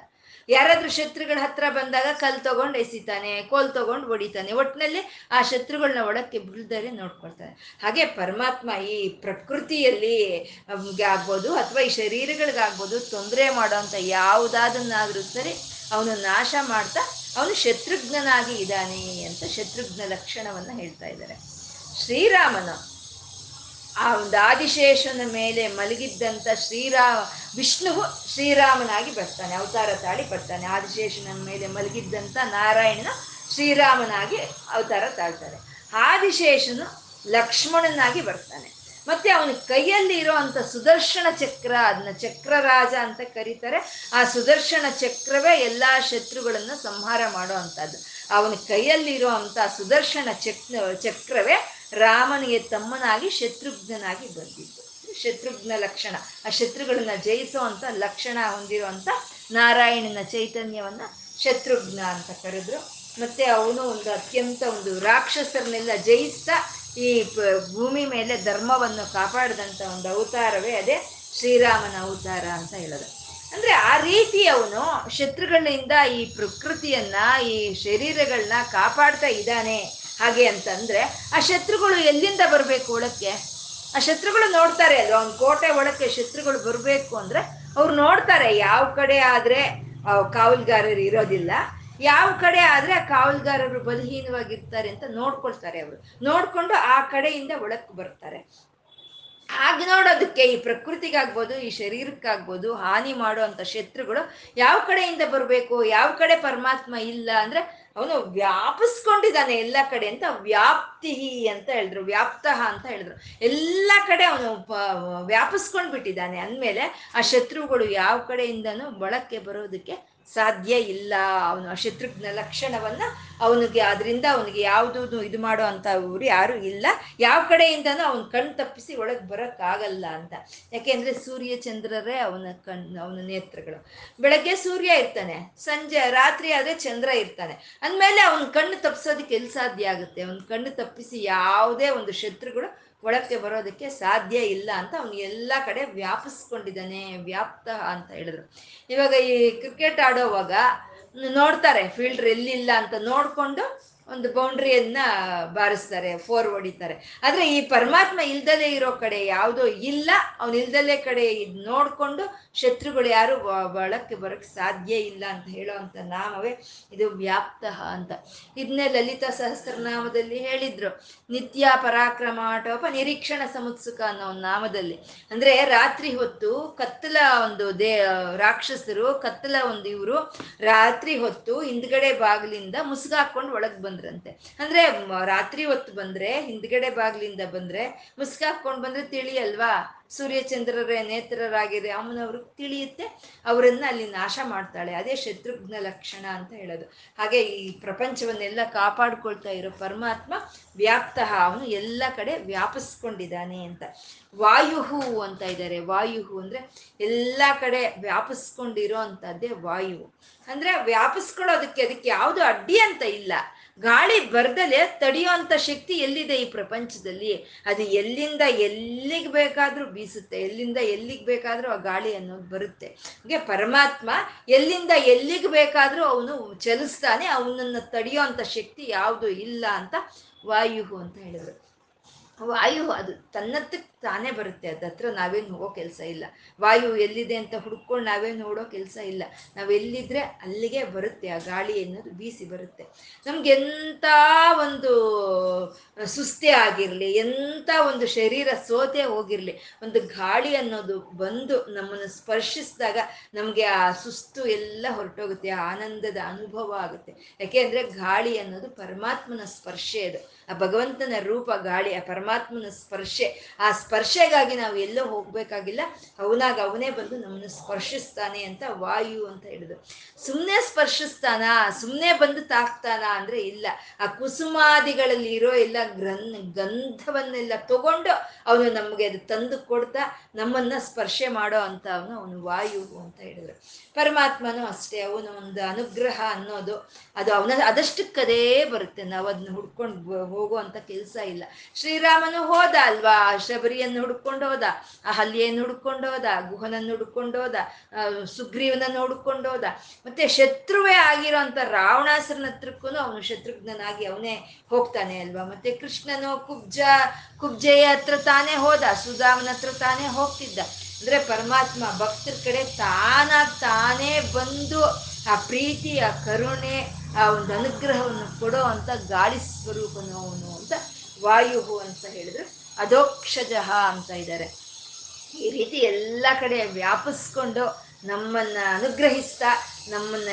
ಯಾರಾದ್ರೂ 0.49 0.91
ಶತ್ರುಗಳ 0.91 1.39
ಹತ್ರ 1.41 1.65
ಬಂದಾಗ 1.71 2.09
ಕಲ್ 2.21 2.41
ತಗೊಂಡು 2.45 2.79
ಎಸಿತಾನೆ, 2.79 3.43
ಕೋಲ್ 3.43 3.75
ತಗೊಂಡು 3.75 4.07
ಹೊಡಿತಾನೆ. 4.07 4.53
ಒಟ್ಟಿನಲ್ಲಿ 4.53 5.03
ಆ 5.31 5.43
ಶತ್ರುಗಳನ್ನ 5.43 6.03
ಒಳಕ್ಕೆ 6.07 6.39
ಬೀಳ್ದರೆ 6.39 6.91
ನೋಡ್ಕೊಳ್ತಾನೆ. 6.91 7.79
ಹಾಗೆ 7.83 8.05
ಪರಮಾತ್ಮ 8.21 8.71
ಈ 8.95 9.09
ಪ್ರಕೃತಿಯಲ್ಲಿ 9.09 10.17
ಆಗ್ಬೋದು 11.03 11.51
ಅಥವಾ 11.55 11.81
ಈ 11.81 11.89
ಶರೀರಗಳಿಗಾಗ್ಬೋದು 11.89 13.01
ತೊಂದರೆ 13.11 13.51
ಮಾಡೋಂಥ 13.51 13.95
ಯಾವುದಾದನ್ನಾದ್ರೂ 13.99 15.23
ಸರಿ, 15.37 15.55
ಅವನು 15.93 16.15
ನಾಶ 16.23 16.55
ಮಾಡ್ತಾ 16.69 17.01
ಅವನು 17.39 17.55
ಶತ್ರುಘ್ನಾಗಿ 17.55 18.55
ಇದ್ದಾನೆ 18.55 19.25
ಅಂತ 19.25 19.45
ಶತ್ರುಘ್ನ 19.45 20.03
ಲಕ್ಷಣವನ್ನ 20.09 20.71
ಹೇಳ್ತಾ 20.81 21.07
ಇದ್ದಾರೆ. 21.07 21.37
ಶ್ರೀರಾಮನ 22.05 22.71
ಆ 23.97 24.17
ಒಂದು 24.17 24.37
ಆದಿಶೇಷನ 24.37 25.21
ಮೇಲೆ 25.33 25.69
ಮಲಗಿದ್ದಂಥ 25.69 26.47
ಶ್ರೀರಾಮ 26.67 27.19
ವಿಷ್ಣುವು 27.57 28.03
ಶ್ರೀರಾಮನಾಗಿ 28.33 29.11
ಬರ್ತಾನೆ, 29.11 29.55
ಅವತಾರ 29.55 29.95
ತಾಳಿ 29.95 30.31
ಬರ್ತಾನೆ 30.31 30.67
ಆದಿಶೇಷನ 30.67 31.29
ಮೇಲೆ 31.45 31.67
ಮಲಗಿದ್ದಂಥ 31.67 32.37
ನಾರಾಯಣನ 32.37 33.11
ಶ್ರೀರಾಮನಾಗಿ 33.55 34.37
ಅವತಾರ 34.71 35.05
ತಾಳ್ತಾರೆ. 35.17 35.59
ಆದಿಶೇಷನು 35.93 36.87
ಲಕ್ಷ್ಮಣನಾಗಿ 37.31 38.21
ಬರ್ತಾನೆ. 38.21 38.78
ಮತ್ತೆ 39.09 39.31
ಅವನ 39.31 39.53
ಕೈಯಲ್ಲಿ 39.53 40.19
ಇರುವಂತ 40.19 40.59
ಸುದರ್ಶನ 40.59 41.27
ಚಕ್ರ 41.41 41.75
ಅದನ್ನ 41.85 42.11
ಚಕ್ರರಾಜ 42.13 42.95
ಅಂತ 42.95 43.21
ಕರೀತಾರೆ. 43.21 44.11
ಆ 44.13 44.25
ಸುದರ್ಶನ 44.25 44.85
ಚಕ್ರವೇ 44.91 45.61
ಎಲ್ಲಾ 45.61 46.01
ಶತ್ರುಗಳನ್ನ 46.01 46.71
ಸಂಹಾರ 46.83 47.21
ಮಾಡೋ 47.33 47.55
ಅಂಥದ್ದು 47.55 47.99
ಅವನ 48.31 48.55
ಕೈಯಲ್ಲಿ 48.55 49.15
ಇರುವಂತ 49.15 49.59
ಸುದರ್ಶನ 49.77 50.33
ಚಕ್ 50.33 50.97
ಚಕ್ರವೇ 51.03 51.75
ರಾಮನಿಗೆ 51.93 52.59
ತಮ್ಮನಾಗಿ 52.59 53.31
ಶತ್ರುಘ್ನಾಗಿ 53.31 54.27
ಬಂದಿದ್ದು. 54.29 55.13
ಶತ್ರುಘ್ನ 55.23 55.73
ಲಕ್ಷಣ. 55.77 56.17
ಆ 56.47 56.51
ಶತ್ರುಗಳನ್ನ 56.51 57.11
ಜಯಿಸುವಂತ 57.25 57.85
ಲಕ್ಷಣ 57.91 58.39
ಹೊಂದಿರುವಂತ 58.51 59.09
ನಾರಾಯಣನ 59.51 60.23
ಚೈತನ್ಯವನ್ನ 60.23 61.01
ಶತ್ರುಘ್ನ 61.43 62.01
ಅಂತ 62.01 62.31
ಕರೆದ್ರು. 62.43 62.99
ಮತ್ತೆ 63.21 63.45
ಅವನು 63.45 63.83
ಒಂದು 63.83 64.13
ಅತ್ಯಂತ 64.13 64.63
ಒಂದು 64.63 65.01
ರಾಕ್ಷಸರನ್ನೆಲ್ಲ 65.01 65.91
ಜಯಿಸ್ತಾ 65.97 66.78
ಈ 67.07 67.09
ಭೂಮಿ 67.75 68.05
ಮೇಲೆ 68.15 68.35
ಧರ್ಮವನ್ನು 68.49 69.05
ಕಾಪಾಡಿದಂಥ 69.13 69.81
ಒಂದು 69.95 70.09
ಅವತಾರವೇ 70.15 70.73
ಅದೇ 70.81 70.97
ಶ್ರೀರಾಮನ 71.39 71.97
ಅವತಾರ 72.07 72.45
ಅಂತ 72.59 72.73
ಹೇಳೋದು. 72.83 73.09
ಅಂದ್ರೆ 73.55 73.73
ಆ 73.91 73.95
ರೀತಿ 74.09 74.41
ಅವನು 74.55 74.83
ಶತ್ರುಗಳಿಂದ 75.17 75.95
ಈ 76.17 76.21
ಪ್ರಕೃತಿಯನ್ನ, 76.39 77.19
ಈ 77.51 77.55
ಶರೀರಗಳನ್ನ 77.85 78.57
ಕಾಪಾಡ್ತಾ 78.73 79.29
ಇದ್ದಾನೆ. 79.39 79.79
ಹಾಗೆ 80.21 80.45
ಅಂತಂದ್ರೆ 80.47 81.03
ಆ 81.37 81.41
ಶತ್ರುಗಳು 81.51 81.99
ಎಲ್ಲಿಂದ 82.11 82.43
ಬರಬೇಕು 82.53 82.91
ಒಳಕ್ಕೆ? 82.99 83.33
ಆ 83.97 83.99
ಶತ್ರುಗಳು 84.07 84.47
ನೋಡ್ತಾರೆ 84.53 84.97
ಅಲ್ವಾ? 85.03 85.19
ಅವ್ನ 85.21 85.33
ಕೋಟೆ 85.43 85.69
ಒಳಕ್ಕೆ 85.81 86.09
ಶತ್ರುಗಳು 86.17 86.59
ಬರಬೇಕು 86.69 87.15
ಅಂದ್ರೆ 87.23 87.41
ಅವ್ರು 87.79 87.93
ನೋಡ್ತಾರೆ, 87.95 88.49
ಯಾವ 88.67 88.85
ಕಡೆ 89.01 89.19
ಆದ್ರೆ 89.35 89.61
ಕಾವಲುಗಾರರು 90.37 91.03
ಇರೋದಿಲ್ಲ. 91.09 91.53
ಯಾವ 92.01 92.29
ಕಡೆ 92.41 92.59
ಆದ್ರೆ 92.59 92.93
ಆ 92.93 93.03
ಕಾವಲ್ಗಾರರು 93.09 93.81
ಬಲಹೀನವಾಗಿರ್ತಾರೆ 93.81 94.89
ಅಂತ 94.89 95.05
ನೋಡ್ಕೊಳ್ತಾರೆ 95.11 95.81
ಅವರು. 95.81 95.97
ನೋಡ್ಕೊಂಡು 96.23 96.75
ಆ 96.75 97.01
ಕಡೆಯಿಂದ 97.01 97.53
ಒಳಕ್ಕೆ 97.65 97.95
ಬರ್ತಾರೆ. 97.97 98.41
ಆಗ 99.49 99.83
ನೋಡೋದಕ್ಕೆ 99.91 100.43
ಈ 100.43 100.57
ಪ್ರಕೃತಿಗಾಗ್ಬೋದು, 100.57 101.55
ಈ 101.59 101.71
ಶರೀರಕ್ಕಾಗ್ಬೋದು, 101.71 102.75
ಹಾನಿ 102.75 103.13
ಮಾಡುವಂತ 103.13 103.61
ಶತ್ರುಗಳು 103.61 104.23
ಯಾವ 104.57 104.77
ಕಡೆಯಿಂದ 104.87 105.23
ಬರಬೇಕು, 105.35 105.85
ಯಾವ 105.85 106.09
ಕಡೆ 106.19 106.37
ಪರಮಾತ್ಮ 106.37 106.95
ಇಲ್ಲ 106.95 107.31
ಅಂದ್ರೆ 107.43 107.61
ಅವನು 107.97 108.17
ವ್ಯಾಪಿಸ್ಕೊಂಡಿದ್ದಾನೆ 108.33 109.55
ಎಲ್ಲ 109.55 109.77
ಕಡೆ 109.91 110.09
ಅಂತ 110.09 110.25
ವ್ಯಾಪ್ತಿ 110.41 111.15
ಅಂತ 111.49 111.69
ಹೇಳಿದ್ರು, 111.71 112.03
ವ್ಯಾಪ್ತಃ 112.03 112.61
ಅಂತ 112.73 112.87
ಹೇಳಿದ್ರು. 112.87 113.17
ಎಲ್ಲ 113.43 113.91
ಕಡೆ 114.07 114.25
ಅವನು 114.25 114.51
ವ್ಯಾಪಿಸ್ಕೊಂಡ್ಬಿಟ್ಟಿದ್ದಾನೆ 115.25 116.39
ಅಂದಮೇಲೆ 116.39 116.85
ಆ 117.15 117.21
ಶತ್ರುಗಳು 117.21 117.91
ಯಾವ 117.91 118.19
ಕಡೆಯಿಂದನೂ 118.19 118.91
ಬಳಕೆ 118.91 119.39
ಬರೋದಕ್ಕೆ 119.39 120.18
ಸಾಧ್ಯ 120.35 120.75
ಇಲ್ಲ. 120.95 121.15
ಅವನು 121.51 121.77
ಶತ್ರುಘ್ನ 121.83 122.31
ಲಕ್ಷಣವನ್ನ 122.33 123.03
ಅವನಿಗೆ 123.41 123.81
ಅದರಿಂದ 123.81 124.25
ಅವನಿಗೆ 124.33 124.61
ಯಾವುದು 124.61 125.23
ಇದು 125.23 125.39
ಮಾಡೋ 125.39 125.65
ಅಂತ 125.65 125.87
ಯಾರೂ 125.95 126.25
ಯಾರು 126.25 126.57
ಇಲ್ಲ. 126.71 126.87
ಯಾವ 127.21 127.41
ಕಡೆಯಿಂದನೂ 127.49 128.05
ಅವನ 128.05 128.23
ಕಣ್ 128.33 128.55
ತಪ್ಪಿಸಿ 128.55 128.97
ಒಳಗೆ 128.97 129.29
ಬರೋಕ್ಕಾಗಲ್ಲ 129.29 130.07
ಅಂತ. 130.15 130.35
ಯಾಕೆಂದ್ರೆ 130.73 131.13
ಸೂರ್ಯ 131.13 131.57
ಚಂದ್ರರೇ 131.57 132.17
ಅವನ 132.19 132.47
ಕಣ್, 132.67 132.99
ಅವನ 132.99 133.19
ನೇತ್ರಗಳು. 133.27 133.87
ಬೆಳಗ್ಗೆ 134.21 134.57
ಸೂರ್ಯ 134.57 134.99
ಇರ್ತಾನೆ, 134.99 135.55
ಸಂಜೆ, 135.59 136.11
ರಾತ್ರಿ 136.11 136.53
ಆದ್ರೆ 136.53 136.75
ಚಂದ್ರ 136.75 137.09
ಇರ್ತಾನೆ. 137.09 137.79
ಅಂದಮೇಲೆ 137.83 138.21
ಅವನ 138.21 138.45
ಕಣ್ಣು 138.45 138.83
ತಪ್ಪಿಸೋದಕ್ಕೆ 138.83 139.35
ಎಲ್ಲಿ 139.35 139.51
ಸಾಧ್ಯ 139.51 139.89
ಆಗುತ್ತೆ? 139.89 140.23
ಅವನ 140.23 140.39
ಕಣ್ಣು 140.49 140.71
ತಪ್ಪಿಸಿ 140.77 141.25
ಯಾವುದೇ 141.25 141.89
ಒಂದು 141.89 142.13
ಶತ್ರುಗಳು 142.13 142.88
ಒಳಕ್ಕೆ 143.03 143.37
ಬರೋದಕ್ಕೆ 143.37 143.89
ಸಾಧ್ಯ 143.89 144.39
ಇಲ್ಲ 144.39 144.71
ಅಂತ 144.77 144.95
ಅವನು 144.99 145.13
ಎಲ್ಲ 145.13 145.53
ಕಡೆ 145.67 145.85
ವ್ಯಾಪಿಸ್ಕೊಂಡಿದ್ದಾನೆ, 145.85 147.17
ವ್ಯಾಪ್ತ 147.17 147.69
ಅಂತ 147.69 148.11
ಹೇಳಿದ್ರು. 148.11 148.45
ಇವಾಗ 148.91 149.13
ಈ 149.13 149.51
ಕ್ರಿಕೆಟ್ 149.51 150.01
ಆಡೋವಾಗ, 150.01 150.53
ನೋಡ್ತಾರೆ 151.31 151.89
ಫೀಲ್ಡ್ರ್ 151.89 152.27
ಎಲ್ಲಿಲ್ಲ 152.27 152.71
ಅಂತ 152.77 152.95
ನೋಡ್ಕೊಂಡು 152.99 153.65
ಒಂದು 154.15 154.29
ಬೌಂಡ್ರಿಯನ್ನ 154.37 154.99
ಬಾರಿಸ್ತಾರೆ 155.57 156.11
ಫೋರ್ 156.27 156.49
ಹೊಡಿತಾರೆ 156.55 156.95
ಆದ್ರೆ 157.27 157.45
ಈ 157.55 157.59
ಪರಮಾತ್ಮ 157.73 158.21
ಇಲ್ದಲೇ 158.33 158.69
ಇರೋ 158.79 158.91
ಕಡೆ 159.03 159.19
ಯಾವುದೋ 159.27 159.65
ಇಲ್ಲ, 159.91 160.11
ಅವನು 160.41 160.57
ಇಲ್ದಲೇ 160.63 160.97
ಕಡೆ 161.09 161.25
ಇದ್ 161.43 161.57
ನೋಡ್ಕೊಂಡು 161.71 162.25
ಶತ್ರುಗಳು 162.61 163.09
ಯಾರು 163.09 163.35
ಬಳಕ್ಕೆ 163.77 164.17
ಬರಕ್ಕೆ 164.23 164.49
ಸಾಧ್ಯ 164.49 164.95
ಇಲ್ಲ 165.11 165.25
ಅಂತ 165.33 165.47
ಹೇಳೋವಂಥ 165.57 165.97
ನಾಮವೇ 166.15 166.53
ಇದು 166.93 167.09
ವ್ಯಾಪ್ತ 167.23 167.65
ಅಂತ. 167.95 168.13
ಇದನ್ನೇ 168.61 168.87
ಲಲಿತಾ 168.97 169.31
ಸಹಸ್ರನಾಮದಲ್ಲಿ 169.41 170.39
ಹೇಳಿದ್ರು, 170.49 170.91
ನಿತ್ಯ 171.31 171.73
ಪರಾಕ್ರಮಾಟೋಪ 171.87 172.85
ನಿರೀಕ್ಷಣ 172.99 173.43
ಸಮುತ್ಸುಕ 173.57 174.01
ಅನ್ನೋ 174.11 174.25
ಒಂದು 174.33 174.45
ನಾಮದಲ್ಲಿ. 174.51 174.97
ಅಂದ್ರೆ 175.33 175.53
ರಾತ್ರಿ 175.77 176.11
ಹೊತ್ತು 176.17 176.51
ಕತ್ತಲ 176.81 177.17
ಒಂದು 177.47 177.67
ದೇ, 177.79 177.93
ರಾಕ್ಷಸರು, 178.45 179.07
ಕತ್ತಲ 179.27 179.57
ಒಂದು 179.73 179.89
ಇವರು 179.89 180.17
ರಾತ್ರಿ 180.73 181.15
ಹೊತ್ತು 181.19 181.55
ಹಿಂದ್ಗಡೆ 181.61 182.13
ಬಾಗಿಲಿಂದ 182.25 182.77
ಮುಸುಗಾಕೊಂಡು 182.91 183.53
ಒಳಗ್ 183.59 183.81
ಬಂದ್ರಂತೆ. 183.99 184.31
ಅಂದ್ರೆ 184.31 184.89
ರಾತ್ರಿ 185.27 185.65
ಹೊತ್ತು 185.65 185.93
ಬಂದ್ರೆ, 185.93 186.41
ಹಿಂದ್ಗಡೆ 186.41 186.91
ಬಾಗ್ಲಿಂದ 186.91 187.41
ಬಂದ್ರೆ 187.55 188.15
ಮುಸುಗಾಕೊಂಡು 188.19 188.83
ಬಂದ್ರೆ 188.83 189.03
ತಿಳಿಯಲ್ವಾ? 189.03 189.95
ಸೂರ್ಯಚಂದ್ರರೇ 190.11 191.03
ನೇತ್ರರಾಗಿರೆ 191.03 191.91
ಅಮ್ಮನವ್ರಿಗೆ 191.91 192.57
ತಿಳಿಯುತ್ತೆ, 192.57 193.05
ಅವರನ್ನ 193.47 193.85
ಅಲ್ಲಿ 193.89 194.11
ನಾಶ 194.11 194.39
ಮಾಡ್ತಾಳೆ. 194.45 194.95
ಅದೇ 194.95 195.17
ಶತ್ರುಘ್ನ 195.17 195.75
ಲಕ್ಷಣ 195.81 196.27
ಅಂತ 196.27 196.53
ಹೇಳೋದು. 196.53 196.85
ಹಾಗೆ 197.19 197.43
ಈ 197.43 197.81
ಪ್ರಪಂಚವನ್ನೆಲ್ಲ 197.81 198.61
ಕಾಪಾಡ್ಕೊಳ್ತಾ 198.73 199.51
ಇರೋ 199.51 199.71
ಪರಮಾತ್ಮ 199.71 200.35
ವ್ಯಾಪ್ತ, 200.77 201.19
ಅವನು 201.41 201.67
ಎಲ್ಲ 201.67 202.03
ಕಡೆ 202.17 202.39
ವ್ಯಾಪಿಸ್ಕೊಂಡಿದ್ದಾನೆ 202.39 203.65
ಅಂತ. 203.65 203.83
ವಾಯುಹು 204.37 205.21
ಅಂತ 205.21 205.43
ಇದ್ದಾರೆ 205.43 205.79
ವಾಯುಹು 205.79 206.41
ಅಂದ್ರೆ 206.41 206.71
ಎಲ್ಲ 207.01 207.43
ಕಡೆ 207.61 207.95
ವ್ಯಾಪಿಸ್ಕೊಂಡಿರೋ 208.01 208.97
ಅಂತದ್ದೇ 208.97 209.49
ವಾಯು. 209.61 210.19
ಅಂದ್ರೆ 210.49 210.85
ವ್ಯಾಪಿಸ್ಕೊಳ್ಳೋದಕ್ಕೆ 210.85 211.83
ಅದಕ್ಕೆ 211.83 212.09
ಯಾವುದು 212.09 212.43
ಅಡ್ಡಿ 212.43 212.81
ಅಂತ 212.81 213.03
ಇಲ್ಲ. 213.03 213.33
ಗಾಳಿ 213.79 214.31
ಬರ್ದಲೆ 214.31 214.87
ತಡೆಯುವಂತ 214.87 215.53
ಶಕ್ತಿ 215.53 215.95
ಎಲ್ಲಿದೆ 215.95 216.37
ಈ 216.37 216.45
ಪ್ರಪಂಚದಲ್ಲಿ? 216.45 217.35
ಅದು 217.67 217.83
ಎಲ್ಲಿಂದ 217.83 218.41
ಎಲ್ಲಿಗೆ 218.41 219.29
ಬೇಕಾದ್ರೂ 219.29 219.87
ಬೀಸುತ್ತೆ, 219.87 220.41
ಎಲ್ಲಿಂದ 220.41 220.77
ಎಲ್ಲಿಗೆ 220.77 221.25
ಬೇಕಾದ್ರೂ 221.25 221.71
ಆ 221.71 221.77
ಗಾಳಿ 221.77 222.15
ಅನ್ನೋದು 222.15 222.43
ಬರುತ್ತೆ. 222.43 222.87
ಹಾಗೆ 222.87 223.39
ಪರಮಾತ್ಮ 223.39 224.11
ಎಲ್ಲಿಂದ 224.49 224.91
ಎಲ್ಲಿಗೆ 224.97 225.49
ಬೇಕಾದ್ರೂ 225.49 226.05
ಅವನು 226.05 226.55
ಚಲಿಸ್ತಾನೆ, 226.55 227.27
ಅವನನ್ನು 227.27 227.91
ತಡೆಯುವಂತ 227.91 228.41
ಶಕ್ತಿ 228.41 228.85
ಯಾವುದು 228.89 229.29
ಇಲ್ಲ 229.29 229.67
ಅಂತ 229.77 229.95
ವಾಯು 230.47 230.97
ಅಂತ 230.97 231.19
ಹೇಳಿದ್ರು. 231.19 231.68
ವಾಯು 232.43 232.91
ಅದು 232.91 233.13
ತನ್ನತ್ತಕ್ಕೆ 233.13 233.89
ತಾನೇ 234.03 234.31
ಬರುತ್ತೆ. 234.31 234.69
ಅದ 234.69 234.85
ಹತ್ರ 234.85 235.11
ನಾವೇನು 235.11 235.49
ಹೋಗೋ 235.49 235.69
ಕೆಲಸ 235.69 236.01
ಇಲ್ಲ. 236.01 236.25
ವಾಯು 236.61 236.97
ಎಲ್ಲಿದೆ 236.97 237.37
ಅಂತ 237.37 237.55
ಹುಡ್ಕೊಂಡು 237.55 238.05
ನಾವೇನು 238.05 238.39
ನೋಡೋ 238.39 238.65
ಕೆಲಸ 238.65 238.97
ಇಲ್ಲ. 238.97 239.23
ನಾವೆಲ್ಲಿದ್ರೆ 239.57 240.19
ಅಲ್ಲಿಗೆ 240.19 240.85
ಬರುತ್ತೆ. 240.85 241.29
ಆ 241.29 241.39
ಗಾಳಿ 241.39 241.85
ಅನ್ನೋದು 241.85 242.11
ಬೀಸಿ 242.11 242.45
ಬರುತ್ತೆ. 242.45 242.85
ನಮ್ಗೆ 243.27 243.51
ಎಂಥ 243.51 244.05
ಒಂದು 244.61 244.93
ಸುಸ್ತಿ 246.07 246.49
ಆಗಿರಲಿ 246.49 247.13
ಎಂಥ 247.13 247.71
ಒಂದು 247.87 248.07
ಶರೀರ 248.07 248.49
ಸೋತೆ 248.69 249.03
ಹೋಗಿರಲಿ, 249.03 249.59
ಒಂದು 249.83 250.01
ಗಾಳಿ 250.01 250.57
ಅನ್ನೋದು 250.57 250.99
ಬಂದು 251.01 251.67
ನಮ್ಮನ್ನು 251.67 252.09
ಸ್ಪರ್ಶಿಸಿದಾಗ 252.09 252.99
ನಮಗೆ 253.35 253.63
ಆ 253.63 253.93
ಸುಸ್ತು 253.93 254.47
ಎಲ್ಲ 254.47 254.87
ಹೊರಟೋಗುತ್ತೆ. 254.91 255.51
ಆನಂದದ 255.51 256.17
ಅನುಭವ 256.27 256.73
ಆಗುತ್ತೆ. 256.73 257.37
ಯಾಕೆ 257.41 257.83
ಗಾಳಿ 257.83 258.39
ಅನ್ನೋದು 258.39 258.71
ಪರಮಾತ್ಮನ 258.71 259.45
ಸ್ಪರ್ಶೆ 259.45 260.07
ಅದು. 260.07 260.38
ಆ 260.49 260.53
ಭಗವಂತನ 260.53 261.13
ರೂಪ 261.23 261.51
ಗಾಳಿ, 261.51 261.95
ಆ 261.95 262.01
ಪರಮಾತ್ಮನ 262.01 262.69
ಸ್ಪರ್ಶೆ, 262.69 263.57
ಆ 263.59 263.73
ಸ್ಪರ್ಶೆಗಾಗಿ 263.73 264.57
ನಾವು 264.57 264.77
ಎಲ್ಲೋ 264.77 265.05
ಹೋಗ್ಬೇಕಾಗಿಲ್ಲ, 265.05 265.81
ಅವನಾಗ 266.19 266.61
ಅವನೇ 266.61 266.91
ಬಂದು 266.91 267.17
ನಮ್ಮನ್ನು 267.17 267.49
ಸ್ಪರ್ಶಿಸ್ತಾನೆ 267.49 268.43
ಅಂತ 268.43 268.63
ವಾಯು 268.69 269.27
ಅಂತ 269.27 269.45
ಹೇಳಿದ್ರು. 269.47 269.85
ಸುಮ್ಮನೆ 270.27 270.61
ಸ್ಪರ್ಶಿಸ್ತಾನ? 270.61 271.43
ಸುಮ್ಮನೆ 271.81 272.13
ಬಂದು 272.13 272.41
ತಾಕ್ತಾನ 272.41 273.05
ಅಂದ್ರೆ 273.09 273.41
ಇಲ್ಲ. 273.41 273.67
ಆ 274.01 274.07
ಕುಸುಮಾದಿಗಳಲ್ಲಿ 274.07 275.35
ಇರೋ 275.35 275.53
ಎಲ್ಲ 275.53 275.77
ಗ್ರನ್ 275.97 276.55
ಗಂಧವನ್ನೆಲ್ಲ 276.55 277.53
ತಗೊಂಡು 277.69 278.11
ಅವನು 278.47 278.71
ನಮಗೆ 278.71 279.09
ಅದು 279.09 279.19
ತಂದು 279.27 279.59
ಕೊಡ್ತಾ 279.59 279.99
ನಮ್ಮನ್ನ 280.35 280.73
ಸ್ಪರ್ಶೆ 280.79 281.29
ಮಾಡೋ 281.29 281.61
ಅಂತ 281.61 281.87
ಅವನು 281.87 282.19
ಅವನು 282.19 282.43
ವಾಯು 282.43 282.99
ಅಂತ 282.99 283.21
ಹೇಳಿದ್ರು. 283.21 283.55
ಪರಮಾತ್ಮನೂ 283.99 284.63
ಅಷ್ಟೇ, 284.73 284.99
ಅವನ 285.09 285.29
ಒಂದು 285.41 285.61
ಅನುಗ್ರಹ 285.71 286.19
ಅನ್ನೋದು. 286.35 286.77
ಅದು 287.21 287.31
ಅವನ 287.39 287.53
ಅದಷ್ಟಕ್ಕದೇ 287.71 288.43
ಬರುತ್ತೆ. 288.73 289.03
ನಾವು 289.13 289.27
ಅದನ್ನ 289.33 289.51
ಹುಡ್ಕೊಂಡು 289.59 290.25
ಹೋಗುವಂತ 290.33 290.77
ಕೆಲಸ 290.91 291.17
ಇಲ್ಲ. 291.33 291.45
ಶ್ರೀರಾಮನು 291.75 292.41
ಹೋದ 292.53 292.75
ಅಲ್ವಾ? 292.85 293.17
ಶಬರಿಯನ್ನು 293.47 294.01
ಹುಡ್ಕೊಂಡು 294.05 294.45
ಹೋದ, 294.51 294.65
ಆ 295.05 295.13
ಹಲ್ಲಿಯನ್ನು 295.19 295.63
ಹುಡ್ಕೊಂಡು 295.65 296.07
ಹೋದ, 296.13 296.29
ಗುಹನನ್ನು 296.51 296.93
ಹುಡ್ಕೊಂಡು 296.97 297.37
ಹೋದ 297.43 297.57
ಸುಗ್ರೀವನನ್ನು 298.37 299.01
ಹುಡ್ಕೊಂಡು 299.01 299.47
ಹೋದ. 299.51 299.65
ಮತ್ತೆ 300.07 300.25
ಶತ್ರುವೇ 300.39 300.97
ಆಗಿರೋಂಥ 301.11 301.59
ರಾವಣಾಸರನ 301.71 302.47
ಹತ್ರಕ್ಕೂ 302.53 302.89
ಅವನು 303.05 303.21
ಶತ್ರುಘ್ನಾಗಿ 303.31 304.05
ಅವನೇ 304.13 304.35
ಹೋಗ್ತಾನೆ 304.73 305.17
ಅಲ್ವಾ? 305.21 305.45
ಮತ್ತೆ 305.53 305.71
ಕೃಷ್ಣನು 305.83 306.31
ಕುಬ್ಜ, 306.47 306.81
ಕುಬ್ಜೆಯ 307.41 307.85
ಹತ್ರ 307.95 308.17
ತಾನೇ 308.31 308.55
ಹೋದ, 308.65 308.85
ಸುಧಾಮನ 309.05 309.49
ಹತ್ರ 309.55 309.73
ತಾನೇ 309.79 310.07
ಹೋಗ್ತಿದ್ದ. 310.19 310.59
ಅಂದ್ರೆ 311.01 311.19
ಪರಮಾತ್ಮ 311.19 311.85
ಭಕ್ತರ 311.99 312.33
ಕಡೆ 312.45 312.65
ತಾನಾಗ್ 312.65 313.61
ತಾನೇ 313.61 314.21
ಬಂದು 314.21 314.85
ಆ 315.31 315.35
ಪ್ರೀತಿ, 315.47 315.99
ಆ 315.99 316.11
ಕರುಣೆ, 316.25 316.87
ಆ 317.19 317.31
ಒಂದು 317.31 317.55
ಅನುಗ್ರಹವನ್ನು 317.55 318.41
ಕೊಡೋ 318.41 318.63
ಅಂತ 318.63 318.91
ಗಾಳಿ 319.09 319.39
ಸ್ವರೂಪನು 319.41 320.19
ಅವನು 320.19 320.57
ಅಂತ 320.57 320.73
ವಾಯು 321.23 321.79
ಅಂತ 321.79 322.07
ಹೇಳಿದ್ರು. 322.07 322.59
ಅಧೋಕ್ಷಜಃ 322.79 323.73
ಅಂತ 323.73 324.11
ಇದ್ದಾರೆ. 324.11 324.45
ಈ 325.35 325.51
ರೀತಿ 325.51 325.77
ಎಲ್ಲ 325.77 326.27
ಕಡೆ 326.41 326.67
ವ್ಯಾಪಿಸ್ಕೊಂಡು 326.67 327.89
ನಮ್ಮನ್ನ 328.05 328.57
ಅನುಗ್ರಹಿಸ್ತಾ, 328.67 329.67
ನಮ್ಮನ್ನ 329.89 330.29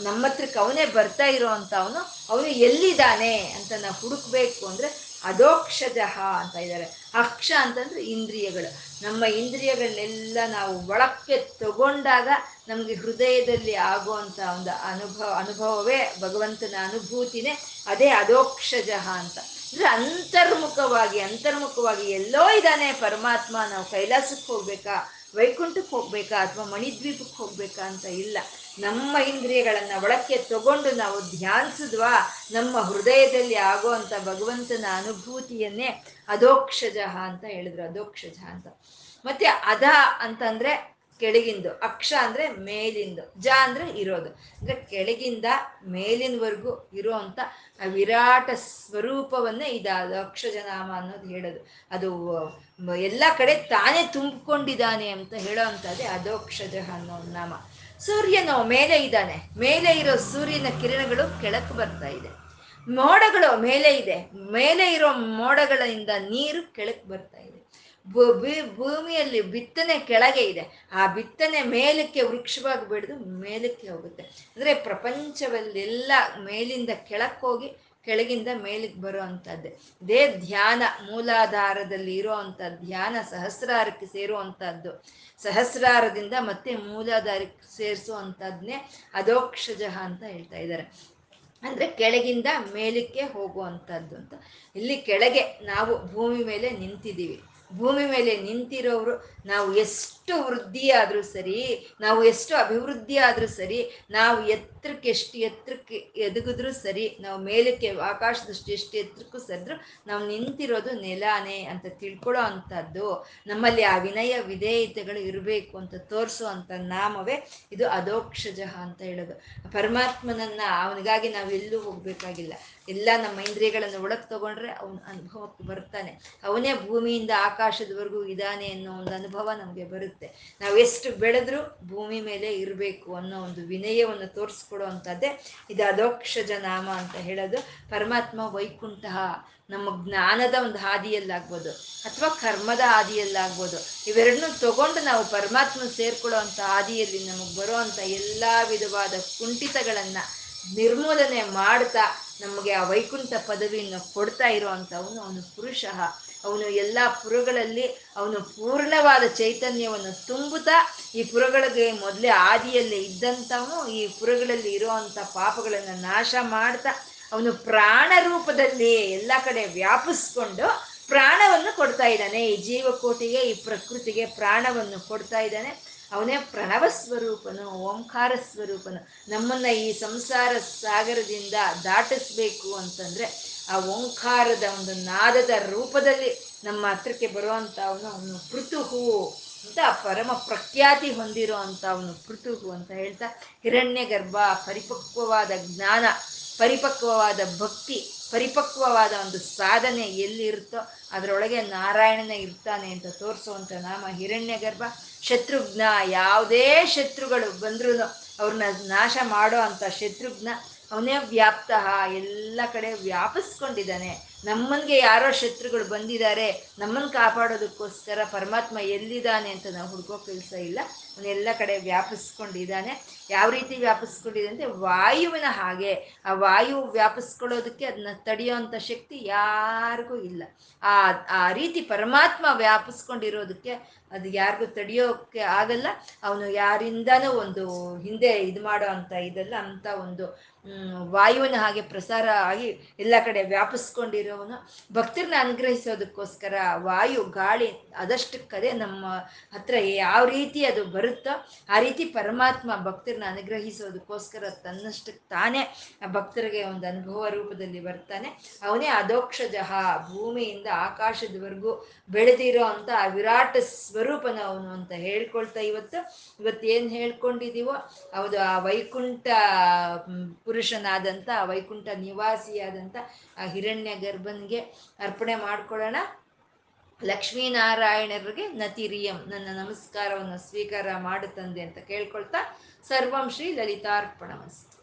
ನಮ್ಮ 0.00 0.26
ಹತ್ರಕ್ಕೆ 0.26 0.58
ಅವನೇ 0.58 0.84
ಬರ್ತಾ 0.84 1.24
ಇರೋ 1.24 1.48
ಅಂತ 1.48 1.74
ಅವನು 1.74 2.16
ಅವನು 2.30 2.46
ಎಲ್ಲಿದ್ದಾನೆ 2.46 3.38
ಅಂತ 3.38 3.72
ನಾವು 3.80 3.94
ಹುಡುಕ್ಬೇಕು 3.94 4.66
ಅಂದ್ರೆ 4.66 4.88
ಅಧೋಕ್ಷಜಃ 5.24 6.20
ಅಂತ 6.20 6.56
ಇದ್ದಾರೆ. 6.56 6.84
ಅಕ್ಷ 7.14 7.52
ಅಂತಂದ್ರೆ 7.60 8.04
ಇಂದ್ರಿಯಗಳು. 8.04 8.85
ನಮ್ಮ 9.02 9.24
ಇಂದ್ರಿಯಗಳನ್ನೆಲ್ಲ 9.24 10.38
ನಾವು 10.48 10.88
ಒಳಕ್ಕೆ 10.88 11.36
ತಗೊಂಡಾಗ 11.36 12.28
ನಮಗೆ 12.68 12.94
ಹೃದಯದಲ್ಲಿ 12.94 13.74
ಆಗುವಂಥ 13.74 14.38
ಒಂದು 14.38 14.70
ಅನುಭವ, 14.70 15.34
ಅನುಭವವೇ 15.38 16.16
ಭಗವಂತನ 16.20 16.74
ಅನುಭೂತಿನೇ 16.80 17.58
ಅದೇ 17.86 18.08
ಅಧೋಕ್ಷಜಃ 18.08 19.08
ಅಂತ. 19.08 19.38
ಅಂದ್ರೆ 19.38 19.88
ಅಂತರ್ಮುಖವಾಗಿ 19.88 21.20
ಅಂತರ್ಮುಖವಾಗಿ 21.20 22.10
ಎಲ್ಲೋ 22.10 22.50
ಇದ್ದಾನೆ 22.50 22.92
ಪರಮಾತ್ಮ, 22.92 23.56
ನಾವು 23.70 23.84
ಕೈಲಾಸಕ್ಕೆ 23.84 24.52
ಹೋಗ್ಬೇಕಾ, 24.52 25.12
ವೈಕುಂಠಕ್ಕೆ 25.34 25.96
ಹೋಗ್ಬೇಕಾ 25.96 26.42
ಅಥವಾ 26.42 26.64
ಮಣಿದ್ವೀಪಕ್ಕೆ 26.64 27.36
ಹೋಗ್ಬೇಕಾ 27.36 27.82
ಅಂತ 27.82 28.04
ಇಲ್ಲ. 28.04 28.38
ನಮ್ಮ 28.78 29.16
ಇಂದ್ರಿಯಗಳನ್ನ 29.16 30.04
ಒಳಕ್ಕೆ 30.04 30.36
ತಗೊಂಡು 30.36 30.90
ನಾವು 30.90 31.20
ಧ್ಯಾನಿಸಿದ್ವಾ, 31.20 32.12
ನಮ್ಮ 32.50 32.80
ಹೃದಯದಲ್ಲಿ 32.80 33.54
ಆಗುವಂತ 33.54 34.12
ಭಗವಂತನ 34.24 34.84
ಅನುಭೂತಿಯನ್ನೇ 34.92 36.04
ಅಧೋಕ್ಷಜ 36.28 36.98
ಅಂತ 36.98 37.44
ಹೇಳಿದ್ರು 37.44 37.82
ಅಧೋಕ್ಷಜ 37.82 38.38
ಅಂತ. 38.38 38.66
ಮತ್ತೆ 39.24 39.46
ಅಧ 39.46 39.84
ಅಂತಂದ್ರೆ 40.20 40.96
ಕೆಳಗಿಂದು, 41.20 41.70
ಅಕ್ಷ 41.72 42.14
ಅಂದ್ರೆ 42.20 42.50
ಮೇಲಿಂದು, 42.50 43.40
ಜ 43.40 43.46
ಅಂದ್ರೆ 43.60 44.00
ಇರೋದು. 44.00 44.30
ಅಂದ್ರೆ 44.30 44.74
ಕೆಳಗಿಂದ 44.74 45.44
ಮೇಲಿನವರೆಗೂ 45.86 46.90
ಇರುವಂತ 46.92 47.38
ಆ 47.80 47.84
ವಿರಾಟ 47.84 48.50
ಸ್ವರೂಪವನ್ನೇ 48.50 49.64
ಇದು 49.64 50.20
ಅಕ್ಷಜನಾಮ 50.20 50.92
ಅನ್ನೋದು 50.92 51.28
ಹೇಳೋದು. 51.28 51.68
ಅದು 51.90 52.96
ಎಲ್ಲ 52.96 53.24
ಕಡೆ 53.38 53.54
ತಾನೇ 53.54 54.10
ತುಂಬಿಕೊಂಡಿದ್ದಾನೆ 54.12 55.08
ಅಂತ 55.08 55.34
ಹೇಳೋ 55.34 55.68
ಅಂಥದ್ದೇ 55.68 56.04
ಅದೋಕ್ಷಜ 56.04 56.76
ಅನ್ನೋ 56.94 57.18
ನಾಮ. 57.32 57.52
ಸೂರ್ಯನು 58.00 58.64
ಮೇಲೆ 58.64 59.04
ಇದ್ದಾನೆ. 59.04 59.58
ಮೇಲೆ 59.58 59.98
ಇರೋ 59.98 60.16
ಸೂರ್ಯನ 60.16 60.66
ಕಿರಣಗಳು 60.80 61.40
ಕೆಳಕ್ಕೆ 61.40 61.74
ಬರ್ತಾ 61.74 62.08
ಇದೆ. 62.08 62.28
ಮೋಡಗಳು 62.92 63.56
ಮೇಲೆ 63.60 63.96
ಇದೆ. 63.96 64.30
ಮೇಲೆ 64.50 64.94
ಇರೋ 64.94 65.12
ಮೋಡಗಳಿಂದ 65.12 66.08
ನೀರು 66.08 66.74
ಕೆಳಕ್ಕೆ 66.74 67.08
ಬರ್ತಾ 67.08 67.38
ಇದೆ. 67.38 67.56
ಭೂಮಿಯಲ್ಲಿ 68.76 69.40
ಬಿತ್ತನೆ 69.40 69.98
ಕೆಳಗೆ 69.98 70.40
ಇದೆ. 70.40 70.88
ಆ 70.92 71.06
ಬಿತ್ತನೆ 71.06 71.62
ಮೇಲಕ್ಕೆ 71.62 72.22
ವೃಕ್ಷವಾಗಿ 72.22 72.88
ಬೆಳೆದು 72.88 73.14
ಮೇಲಕ್ಕೆ 73.14 73.88
ಹೋಗುತ್ತೆ. 73.88 74.22
ಅಂದ್ರೆ 74.22 74.74
ಪ್ರಪಂಚವಲ್ಲೆಲ್ಲ 74.74 76.12
ಮೇಲಿಂದ 76.44 76.90
ಕೆಳಕ್ಕೆ 77.08 77.46
ಹೋಗಿ 77.46 77.85
ಕೆಳಗಿಂದ 78.06 78.48
ಮೇಲಿಗೆ 78.62 79.00
ಬರೋ 79.00 79.20
ಅಂಥದ್ದೇ 79.20 79.70
ಇದೇ 80.02 80.20
ಧ್ಯಾನ, 80.28 80.82
ಮೂಲಾಧಾರದಲ್ಲಿ 81.10 82.14
ಇರೋ 82.16 82.34
ಧ್ಯಾನ, 82.84 83.16
ಸಹಸ್ರಾರಕ್ಕೆ 83.30 84.06
ಸೇರುವಂಥದ್ದು. 84.06 84.92
ಸಹಸ್ರಾರದಿಂದ 85.42 86.34
ಮತ್ತೆ 86.40 86.74
ಮೂಲಾಧಾರಕ್ಕೆ 86.74 87.76
ಸೇರಿಸುವಂಥದ್ದನ್ನೇ 87.76 88.78
ಅದೋಕ್ಷಜ 89.14 89.82
ಅಂತ 89.82 90.22
ಹೇಳ್ತಾ 90.22 90.56
ಇದ್ದಾರೆ. 90.56 91.16
ಅಂದ್ರೆ 91.62 91.86
ಕೆಳಗಿಂದ 91.86 92.46
ಮೇಲಕ್ಕೆ 92.74 93.20
ಹೋಗುವಂಥದ್ದು 93.20 94.14
ಅಂತ. 94.16 94.34
ಇಲ್ಲಿ 94.76 94.96
ಕೆಳಗೆ 94.96 95.42
ನಾವು 95.62 95.92
ಭೂಮಿ 96.12 96.44
ಮೇಲೆ 96.44 96.70
ನಿಂತಿದ್ದೀವಿ. 96.70 97.42
ಭೂಮಿ 97.72 98.04
ಮೇಲೆ 98.06 98.32
ನಿಂತಿರೋರು 98.40 99.14
ನಾವು 99.46 99.76
ಎಷ್ಟು 99.76 100.34
ವೃದ್ಧಿ 100.44 100.90
ಆದರೂ 100.90 101.22
ಸರಿ, 101.22 101.56
ನಾವು 102.00 102.24
ಎಷ್ಟು 102.24 102.56
ಅಭಿವೃದ್ಧಿ 102.56 103.16
ಆದರೂ 103.18 103.46
ಸರಿ, 103.46 103.80
ನಾವು 104.10 104.38
ಎತ್ತರಕ್ಕೆ 104.86 105.08
ಎಷ್ಟು 105.08 105.38
ಎತ್ತರಕ್ಕೆ 105.38 105.94
ಎದುಗಿದ್ರು 105.94 106.72
ಸರಿ, 106.72 107.16
ನಾವು 107.20 107.38
ಮೇಲಕ್ಕೆ 107.42 107.88
ಆಕಾಶದಷ್ಟು 107.88 108.72
ಎಷ್ಟು 108.72 108.96
ಎತ್ತರಕ್ಕೂ 108.96 109.38
ಸರಿದ್ರು 109.38 109.76
ನಾವು 110.06 110.26
ನಿಂತಿರೋದು 110.26 111.00
ನೆಲಾನೇ 111.00 111.64
ಅಂತ 111.64 111.86
ತಿಳ್ಕೊಳ್ಳೋ 111.88 112.42
ಅಂಥದ್ದು. 112.42 113.26
ನಮ್ಮಲ್ಲಿ 113.46 113.82
ಆ 113.82 113.98
ವಿನಯ 113.98 114.40
ವಿಧೇಯತೆಗಳು 114.40 115.18
ಇರಬೇಕು 115.18 115.78
ಅಂತ 115.78 115.94
ತೋರಿಸೋ 115.94 116.46
ಅಂಥ 116.46 116.70
ನಾಮವೇ 116.70 117.50
ಇದು 117.72 117.88
ಅದೋಕ್ಷಜ 117.88 118.60
ಅಂತ 118.76 119.02
ಹೇಳೋದು. 119.02 119.34
ಪರಮಾತ್ಮನನ್ನ 119.72 120.60
ಅವನಿಗಾಗಿ 120.82 121.28
ನಾವೆಲ್ಲೂ 121.28 121.80
ಹೋಗ್ಬೇಕಾಗಿಲ್ಲ. 121.80 122.52
ಎಲ್ಲ 122.88 123.08
ನಮ್ಮ 123.16 123.40
ಇಂದ್ರಿಯಗಳನ್ನು 123.40 124.02
ಒಳಗೆ 124.02 124.28
ತಗೊಂಡ್ರೆ 124.28 124.70
ಅವನ 124.72 124.98
ಅನುಭವಕ್ಕೆ 125.06 125.64
ಬರ್ತಾನೆ. 125.64 126.38
ಅವನೇ 126.44 126.72
ಭೂಮಿಯಿಂದ 126.86 127.30
ಆಕಾಶದವರೆಗೂ 127.40 128.24
ಇದ್ದಾನೆ 128.24 128.66
ಅನ್ನೋ 128.68 128.92
ಒಂದು 128.92 129.14
ಅನುಭವ 129.14 129.50
ನಮಗೆ 129.58 129.84
ಬರುತ್ತೆ. 129.84 130.56
ನಾವು 130.60 130.76
ಎಷ್ಟು 130.76 131.18
ಬೆಳೆದ್ರೂ 131.18 131.78
ಭೂಮಿ 131.88 132.20
ಮೇಲೆ 132.20 132.54
ಇರಬೇಕು 132.54 133.14
ಅನ್ನೋ 133.16 133.40
ಒಂದು 133.40 133.60
ವಿನಯವನ್ನು 133.66 134.34
ತೋರಿಸ್ಕೊಡೋ 134.34 134.75
ಅಂಥದ್ದೇ 134.84 135.42
ಇದು 135.70 135.88
ಅದೋಕ್ಷಜ 135.88 136.50
ನಾಮ 136.50 136.88
ಅಂತ 136.90 137.16
ಹೇಳೋದು. 137.16 137.56
ಪರಮಾತ್ಮ 137.90 138.40
ವೈಕುಂಠ 138.40 139.04
ನಮ್ಮ 139.70 140.04
ಜ್ಞಾನದ 140.04 140.54
ಒಂದು 140.62 140.78
ಹಾದಿಯಲ್ಲಾಗ್ಬೋದು. 140.78 141.70
ಅಥವಾ 142.04 142.28
ಕರ್ಮದ 142.28 142.80
ಹಾದಿಯಲ್ಲಾಗ್ಬೋದು. 142.84 143.78
ಇವೆರಡನ್ನೂ 144.06 144.58
ತಗೊಂಡು 144.58 145.04
ನಾವು 145.04 145.24
ಪರಮಾತ್ಮ 145.24 145.80
ಸೇರ್ಕೊಳ್ಳೋ 145.96 146.38
ಅಂಥ 146.38 146.60
ಹಾದಿಯಲ್ಲಿ 146.60 147.26
ನಮಗೆ 147.26 147.56
ಬರೋ 147.56 147.78
ಎಲ್ಲ 148.04 148.44
ವಿಧವಾದ 148.68 149.14
ಕುಂಠಿತಗಳನ್ನು 149.38 150.24
ನಿರ್ಮೂಲನೆ 150.74 151.42
ಮಾಡ್ತಾ 151.42 152.04
ನಮಗೆ 152.40 152.72
ಆ 152.72 152.82
ವೈಕುಂಠ 152.84 153.32
ಪದವಿಯನ್ನು 153.46 154.12
ಕೊಡ್ತಾ 154.14 154.48
ಇರುವಂಥವನು 154.48 155.22
ಅವನು 155.22 155.56
ಪುರುಷ. 155.56 155.84
ಅವನು 156.44 156.68
ಎಲ್ಲ 156.68 156.98
ಪುರಗಳಲ್ಲಿ 157.22 157.86
ಅವನು 158.16 158.40
ಪೂರ್ಣವಾದ 158.40 159.26
ಚೈತನ್ಯವನ್ನು 159.26 160.26
ತುಂಬುತ್ತಾ 160.26 160.96
ಈ 161.14 161.22
ಪುರಗಳಿಗೆ 161.22 161.92
ಮೊದಲೇ 161.92 162.28
ಆದಿಯಲ್ಲೇ 162.28 162.96
ಇದ್ದಂಥವನು 162.96 163.88
ಈ 163.88 164.08
ಪುರಗಳಲ್ಲಿ 164.08 164.72
ಇರುವಂಥ 164.72 165.18
ಪಾಪಗಳನ್ನು 165.18 166.00
ನಾಶ 166.00 166.34
ಮಾಡ್ತಾ 166.40 166.88
ಅವನು 167.32 167.52
ಪ್ರಾಣ 167.52 168.12
ರೂಪದಲ್ಲಿ 168.18 168.94
ಎಲ್ಲ 168.94 169.32
ಕಡೆ 169.44 169.64
ವ್ಯಾಪಿಸ್ಕೊಂಡು 169.64 170.96
ಪ್ರಾಣವನ್ನು 171.08 171.76
ಕೊಡ್ತಾ 171.76 172.06
ಇದ್ದಾನೆ. 172.06 172.46
ಈ 172.46 172.56
ಜೀವಕೋಟಿಗೆ, 172.56 173.40
ಈ 173.40 173.54
ಪ್ರಕೃತಿಗೆ 173.54 174.26
ಪ್ರಾಣವನ್ನು 174.26 175.08
ಕೊಡ್ತಾ 175.08 175.40
ಇದ್ದಾನೆ. 175.40 175.96
ಅವನೇ 176.12 176.36
ಪ್ರಣವ 176.36 176.84
ಸ್ವರೂಪನು, 176.88 177.70
ಓಂಕಾರ 177.70 178.32
ಸ್ವರೂಪನು. 178.52 179.30
ನಮ್ಮನ್ನ 179.30 179.66
ಈ 179.66 179.92
ಸಂಸಾರ 179.92 180.58
ಸಾಗರದಿಂದ 180.58 181.54
ದಾಟಿಸ್ಬೇಕು 181.84 182.74
ಅಂತಂದ್ರೆ 182.74 183.45
ಆ 183.68 183.78
ಓಂಕಾರದ 183.78 184.62
ಒಂದು 184.78 184.94
ನಾದದ 184.94 185.50
ರೂಪದಲ್ಲಿ 185.70 186.60
ನಮ್ಮ 186.64 186.86
ಹತ್ರಕ್ಕೆ 186.86 187.26
ಬರುವಂತ 187.26 187.78
ಅವನು 187.86 188.08
ಅವನು 188.08 188.50
ಪೃತುಹು 188.50 189.26
ಅಂತ 189.66 189.78
ಪರಮ 190.04 190.32
ಪ್ರಖ್ಯಾತಿ 190.32 191.10
ಹೊಂದಿರೋ 191.12 191.56
ಅಂತ 191.56 191.84
ಅವನು 191.84 192.26
ಪೃತುಹು 192.26 192.70
ಅಂತ 192.70 192.90
ಹೇಳ್ತಾ, 192.90 193.26
ಹಿರಣ್ಯ 193.62 194.04
ಗರ್ಭ, 194.04 194.36
ಪರಿಪಕ್ವವಾದ 194.66 195.50
ಜ್ಞಾನ, 195.64 196.04
ಪರಿಪಕ್ವವಾದ 196.58 197.40
ಭಕ್ತಿ, 197.58 198.12
ಪರಿಪಕ್ವವಾದ 198.30 199.12
ಒಂದು 199.12 199.38
ಸಾಧನೆ 199.38 200.02
ಎಲ್ಲಿರುತ್ತೋ 200.02 200.78
ಅದರೊಳಗೆ 201.12 201.62
ನಾರಾಯಣನ 201.62 202.30
ಇರ್ತಾನೆ 202.30 202.92
ಅಂತ 202.92 203.06
ತೋರಿಸುವಂಥ 203.06 203.72
ನಾಮ 203.72 204.06
ಹಿರಣ್ಯ 204.06 204.58
ಗರ್ಭ. 204.58 204.82
ಶತ್ರುಘ್ನ, 205.22 205.82
ಯಾವುದೇ 206.08 206.86
ಶತ್ರುಗಳು 206.86 207.60
ಬಂದ್ರೂ 207.60 207.98
ಅವ್ರನ್ನ 208.40 208.62
ನಾಶ 208.82 209.16
ಮಾಡೋ 209.22 209.60
ಅಂಥ 209.60 209.82
ಶತ್ರುಘ್ನ 209.84 210.48
ಅವನೇ 210.92 211.14
ವ್ಯಾಪ್ತ 211.28 211.70
ಎಲ್ಲ 212.16 212.60
ಕಡೆ 212.72 212.92
ವ್ಯಾಪಿಸ್ಕೊಂಡಿದ್ದಾನೆ. 212.94 214.10
ನಮ್ಮನ್ಗೆ 214.44 214.98
ಯಾರೋ 214.98 215.32
ಶತ್ರುಗಳು 215.32 215.84
ಬಂದಿದ್ದಾರೆ 215.84 216.74
ನಮ್ಮನ್ನು 216.78 217.10
ಕಾಪಾಡೋದಕ್ಕೋಸ್ಕರ 217.10 218.18
ಪರಮಾತ್ಮ 218.32 218.78
ಎಲ್ಲಿದ್ದಾನೆ 218.78 219.50
ಅಂತ 219.50 219.66
ನಾವು 219.72 219.88
ಹುಡ್ಕೋ 219.88 220.18
ಕೆಲಸ 220.18 220.52
ಇಲ್ಲ. 220.52 220.78
ಅವನೆಲ್ಲ 221.16 221.48
ಕಡೆ 221.58 221.74
ವ್ಯಾಪಿಸ್ಕೊಂಡಿದ್ದಾನೆ. 221.88 222.92
ಯಾವ 223.30 223.46
ರೀತಿ 223.56 223.74
ವ್ಯಾಪಿಸ್ಕೊಂಡಿದೆ 223.84 224.48
ಅಂದರೆ 224.50 224.66
ವಾಯುವಿನ 224.82 225.48
ಹಾಗೆ. 225.60 225.92
ಆ 226.28 226.32
ವಾಯು 226.42 226.76
ವ್ಯಾಪಿಸ್ಕೊಳ್ಳೋದಕ್ಕೆ 226.96 227.84
ಅದನ್ನ 227.90 228.10
ತಡೆಯೋಂಥ 228.26 228.74
ಶಕ್ತಿ 228.90 229.16
ಯಾರಿಗೂ 229.34 230.16
ಇಲ್ಲ. 230.30 230.42
ಆ 230.82 230.94
ಆ 231.40 231.44
ರೀತಿ 231.60 231.80
ಪರಮಾತ್ಮ 231.92 232.46
ವ್ಯಾಪಿಸ್ಕೊಂಡಿರೋದಕ್ಕೆ 232.64 233.74
ಅದು 234.16 234.28
ಯಾರಿಗೂ 234.40 234.66
ತಡೆಯೋಕ್ಕೆ 234.78 235.42
ಆಗಲ್ಲ. 235.60 235.86
ಅವನು 236.26 236.46
ಯಾರಿಂದನೂ 236.62 237.30
ಒಂದು 237.44 237.64
ಹಿಂದೆ 238.04 238.32
ಇದು 238.50 238.60
ಮಾಡೋ 238.68 238.88
ಅಂತ 238.96 239.12
ಇದೆಲ್ಲ, 239.28 239.54
ಅಂತ 239.70 239.86
ಒಂದು 240.04 240.26
ವಾಯುವಿನ 241.14 241.56
ಹಾಗೆ 241.64 241.82
ಪ್ರಸಾರ 241.90 242.26
ಆಗಿ 242.50 242.68
ಎಲ್ಲ 243.02 243.14
ಕಡೆ 243.26 243.40
ವ್ಯಾಪಿಸ್ಕೊಂಡಿರೋವನು 243.54 244.56
ಭಕ್ತರನ್ನ 244.96 245.36
ಅನುಗ್ರಹಿಸೋದಕ್ಕೋಸ್ಕರ 245.44 246.54
ವಾಯು, 246.88 247.22
ಗಾಳಿ 247.40 247.68
ಅದಷ್ಟಕ್ಕದೇ 248.04 248.70
ನಮ್ಮ 248.84 249.04
ಹತ್ರ 249.56 249.74
ಯಾವ 250.04 250.22
ರೀತಿ 250.36 250.62
ಅದು 250.70 250.84
ಆ 251.70 251.78
ರೀತಿ 251.78 252.04
ಪರಮಾತ್ಮ 252.04 252.70
ಭಕ್ತರನ್ನ 252.84 253.24
ಅನುಗ್ರಹಿಸೋದಕ್ಕೋಸ್ಕರ 253.26 254.44
ತನ್ನಷ್ಟಕ್ಕೆ 254.50 255.28
ತಾನೇ 255.28 255.62
ಆ 256.02 256.06
ಭಕ್ತರಿಗೆ 256.06 256.64
ಒಂದು 256.64 256.86
ಅನುಭವ 256.86 257.28
ರೂಪದಲ್ಲಿ 257.28 257.80
ಬರ್ತಾನೆ. 257.80 258.28
ಅವನೇ 258.62 258.86
ಅಧೋಕ್ಷಜಃ, 258.86 259.72
ಭೂಮಿಯಿಂದ 260.08 260.66
ಆಕಾಶದವರೆಗೂ 260.72 261.72
ಬೆಳೆದಿರೋ 262.10 262.64
ಅಂತ 262.64 262.90
ಆ 262.98 263.06
ವಿರಾಟ 263.06 263.56
ಸ್ವರೂಪನ 263.56 264.38
ಅವನು 264.44 264.68
ಅಂತ 264.68 264.92
ಹೇಳ್ಕೊಳ್ತಾ 264.92 265.60
ಇವತ್ತು. 265.60 265.98
ಇವತ್ತು 266.40 266.66
ಏನು 266.66 266.88
ಹೇಳ್ಕೊಂಡಿದೀವೋ, 266.88 267.72
ಹೌದು, 268.16 268.40
ಆ 268.40 268.58
ವೈಕುಂಠ 268.58 269.26
ಪುರುಷನಾದಂಥ 270.44 271.28
ವೈಕುಂಠ 271.44 271.88
ನಿವಾಸಿಯಾದಂಥ 271.96 272.96
ಆ 273.36 273.46
ಹಿರಣ್ಯ 273.46 273.94
ಗರ್ಭನ್ಗೆ 273.94 274.60
ಅರ್ಪಣೆ 274.98 275.34
ಮಾಡ್ಕೊಳ್ಳೋಣ. 275.34 275.96
ಲಕ್ಷ್ಮೀನಾರಾಯಣರಿಗೆ 277.04 278.48
ನತಿರಿಯಂ 278.48 279.16
ನನ್ನ 279.16 279.58
ನಮಸ್ಕಾರವನ್ನು 279.58 280.48
ಸ್ವೀಕಾರ 280.48 280.86
ಮಾಡುತ್ತಂದೆ 280.98 281.60
ಅಂತ 281.60 281.78
ಕೇಳ್ಕೊಳ್ತಾ 281.78 282.58
ಸರ್ವಂ 282.88 283.30
ಶ್ರೀ 283.30 283.52
ಲಲಿತಾರ್ಪಣಮಸ್ತು. 283.52 284.75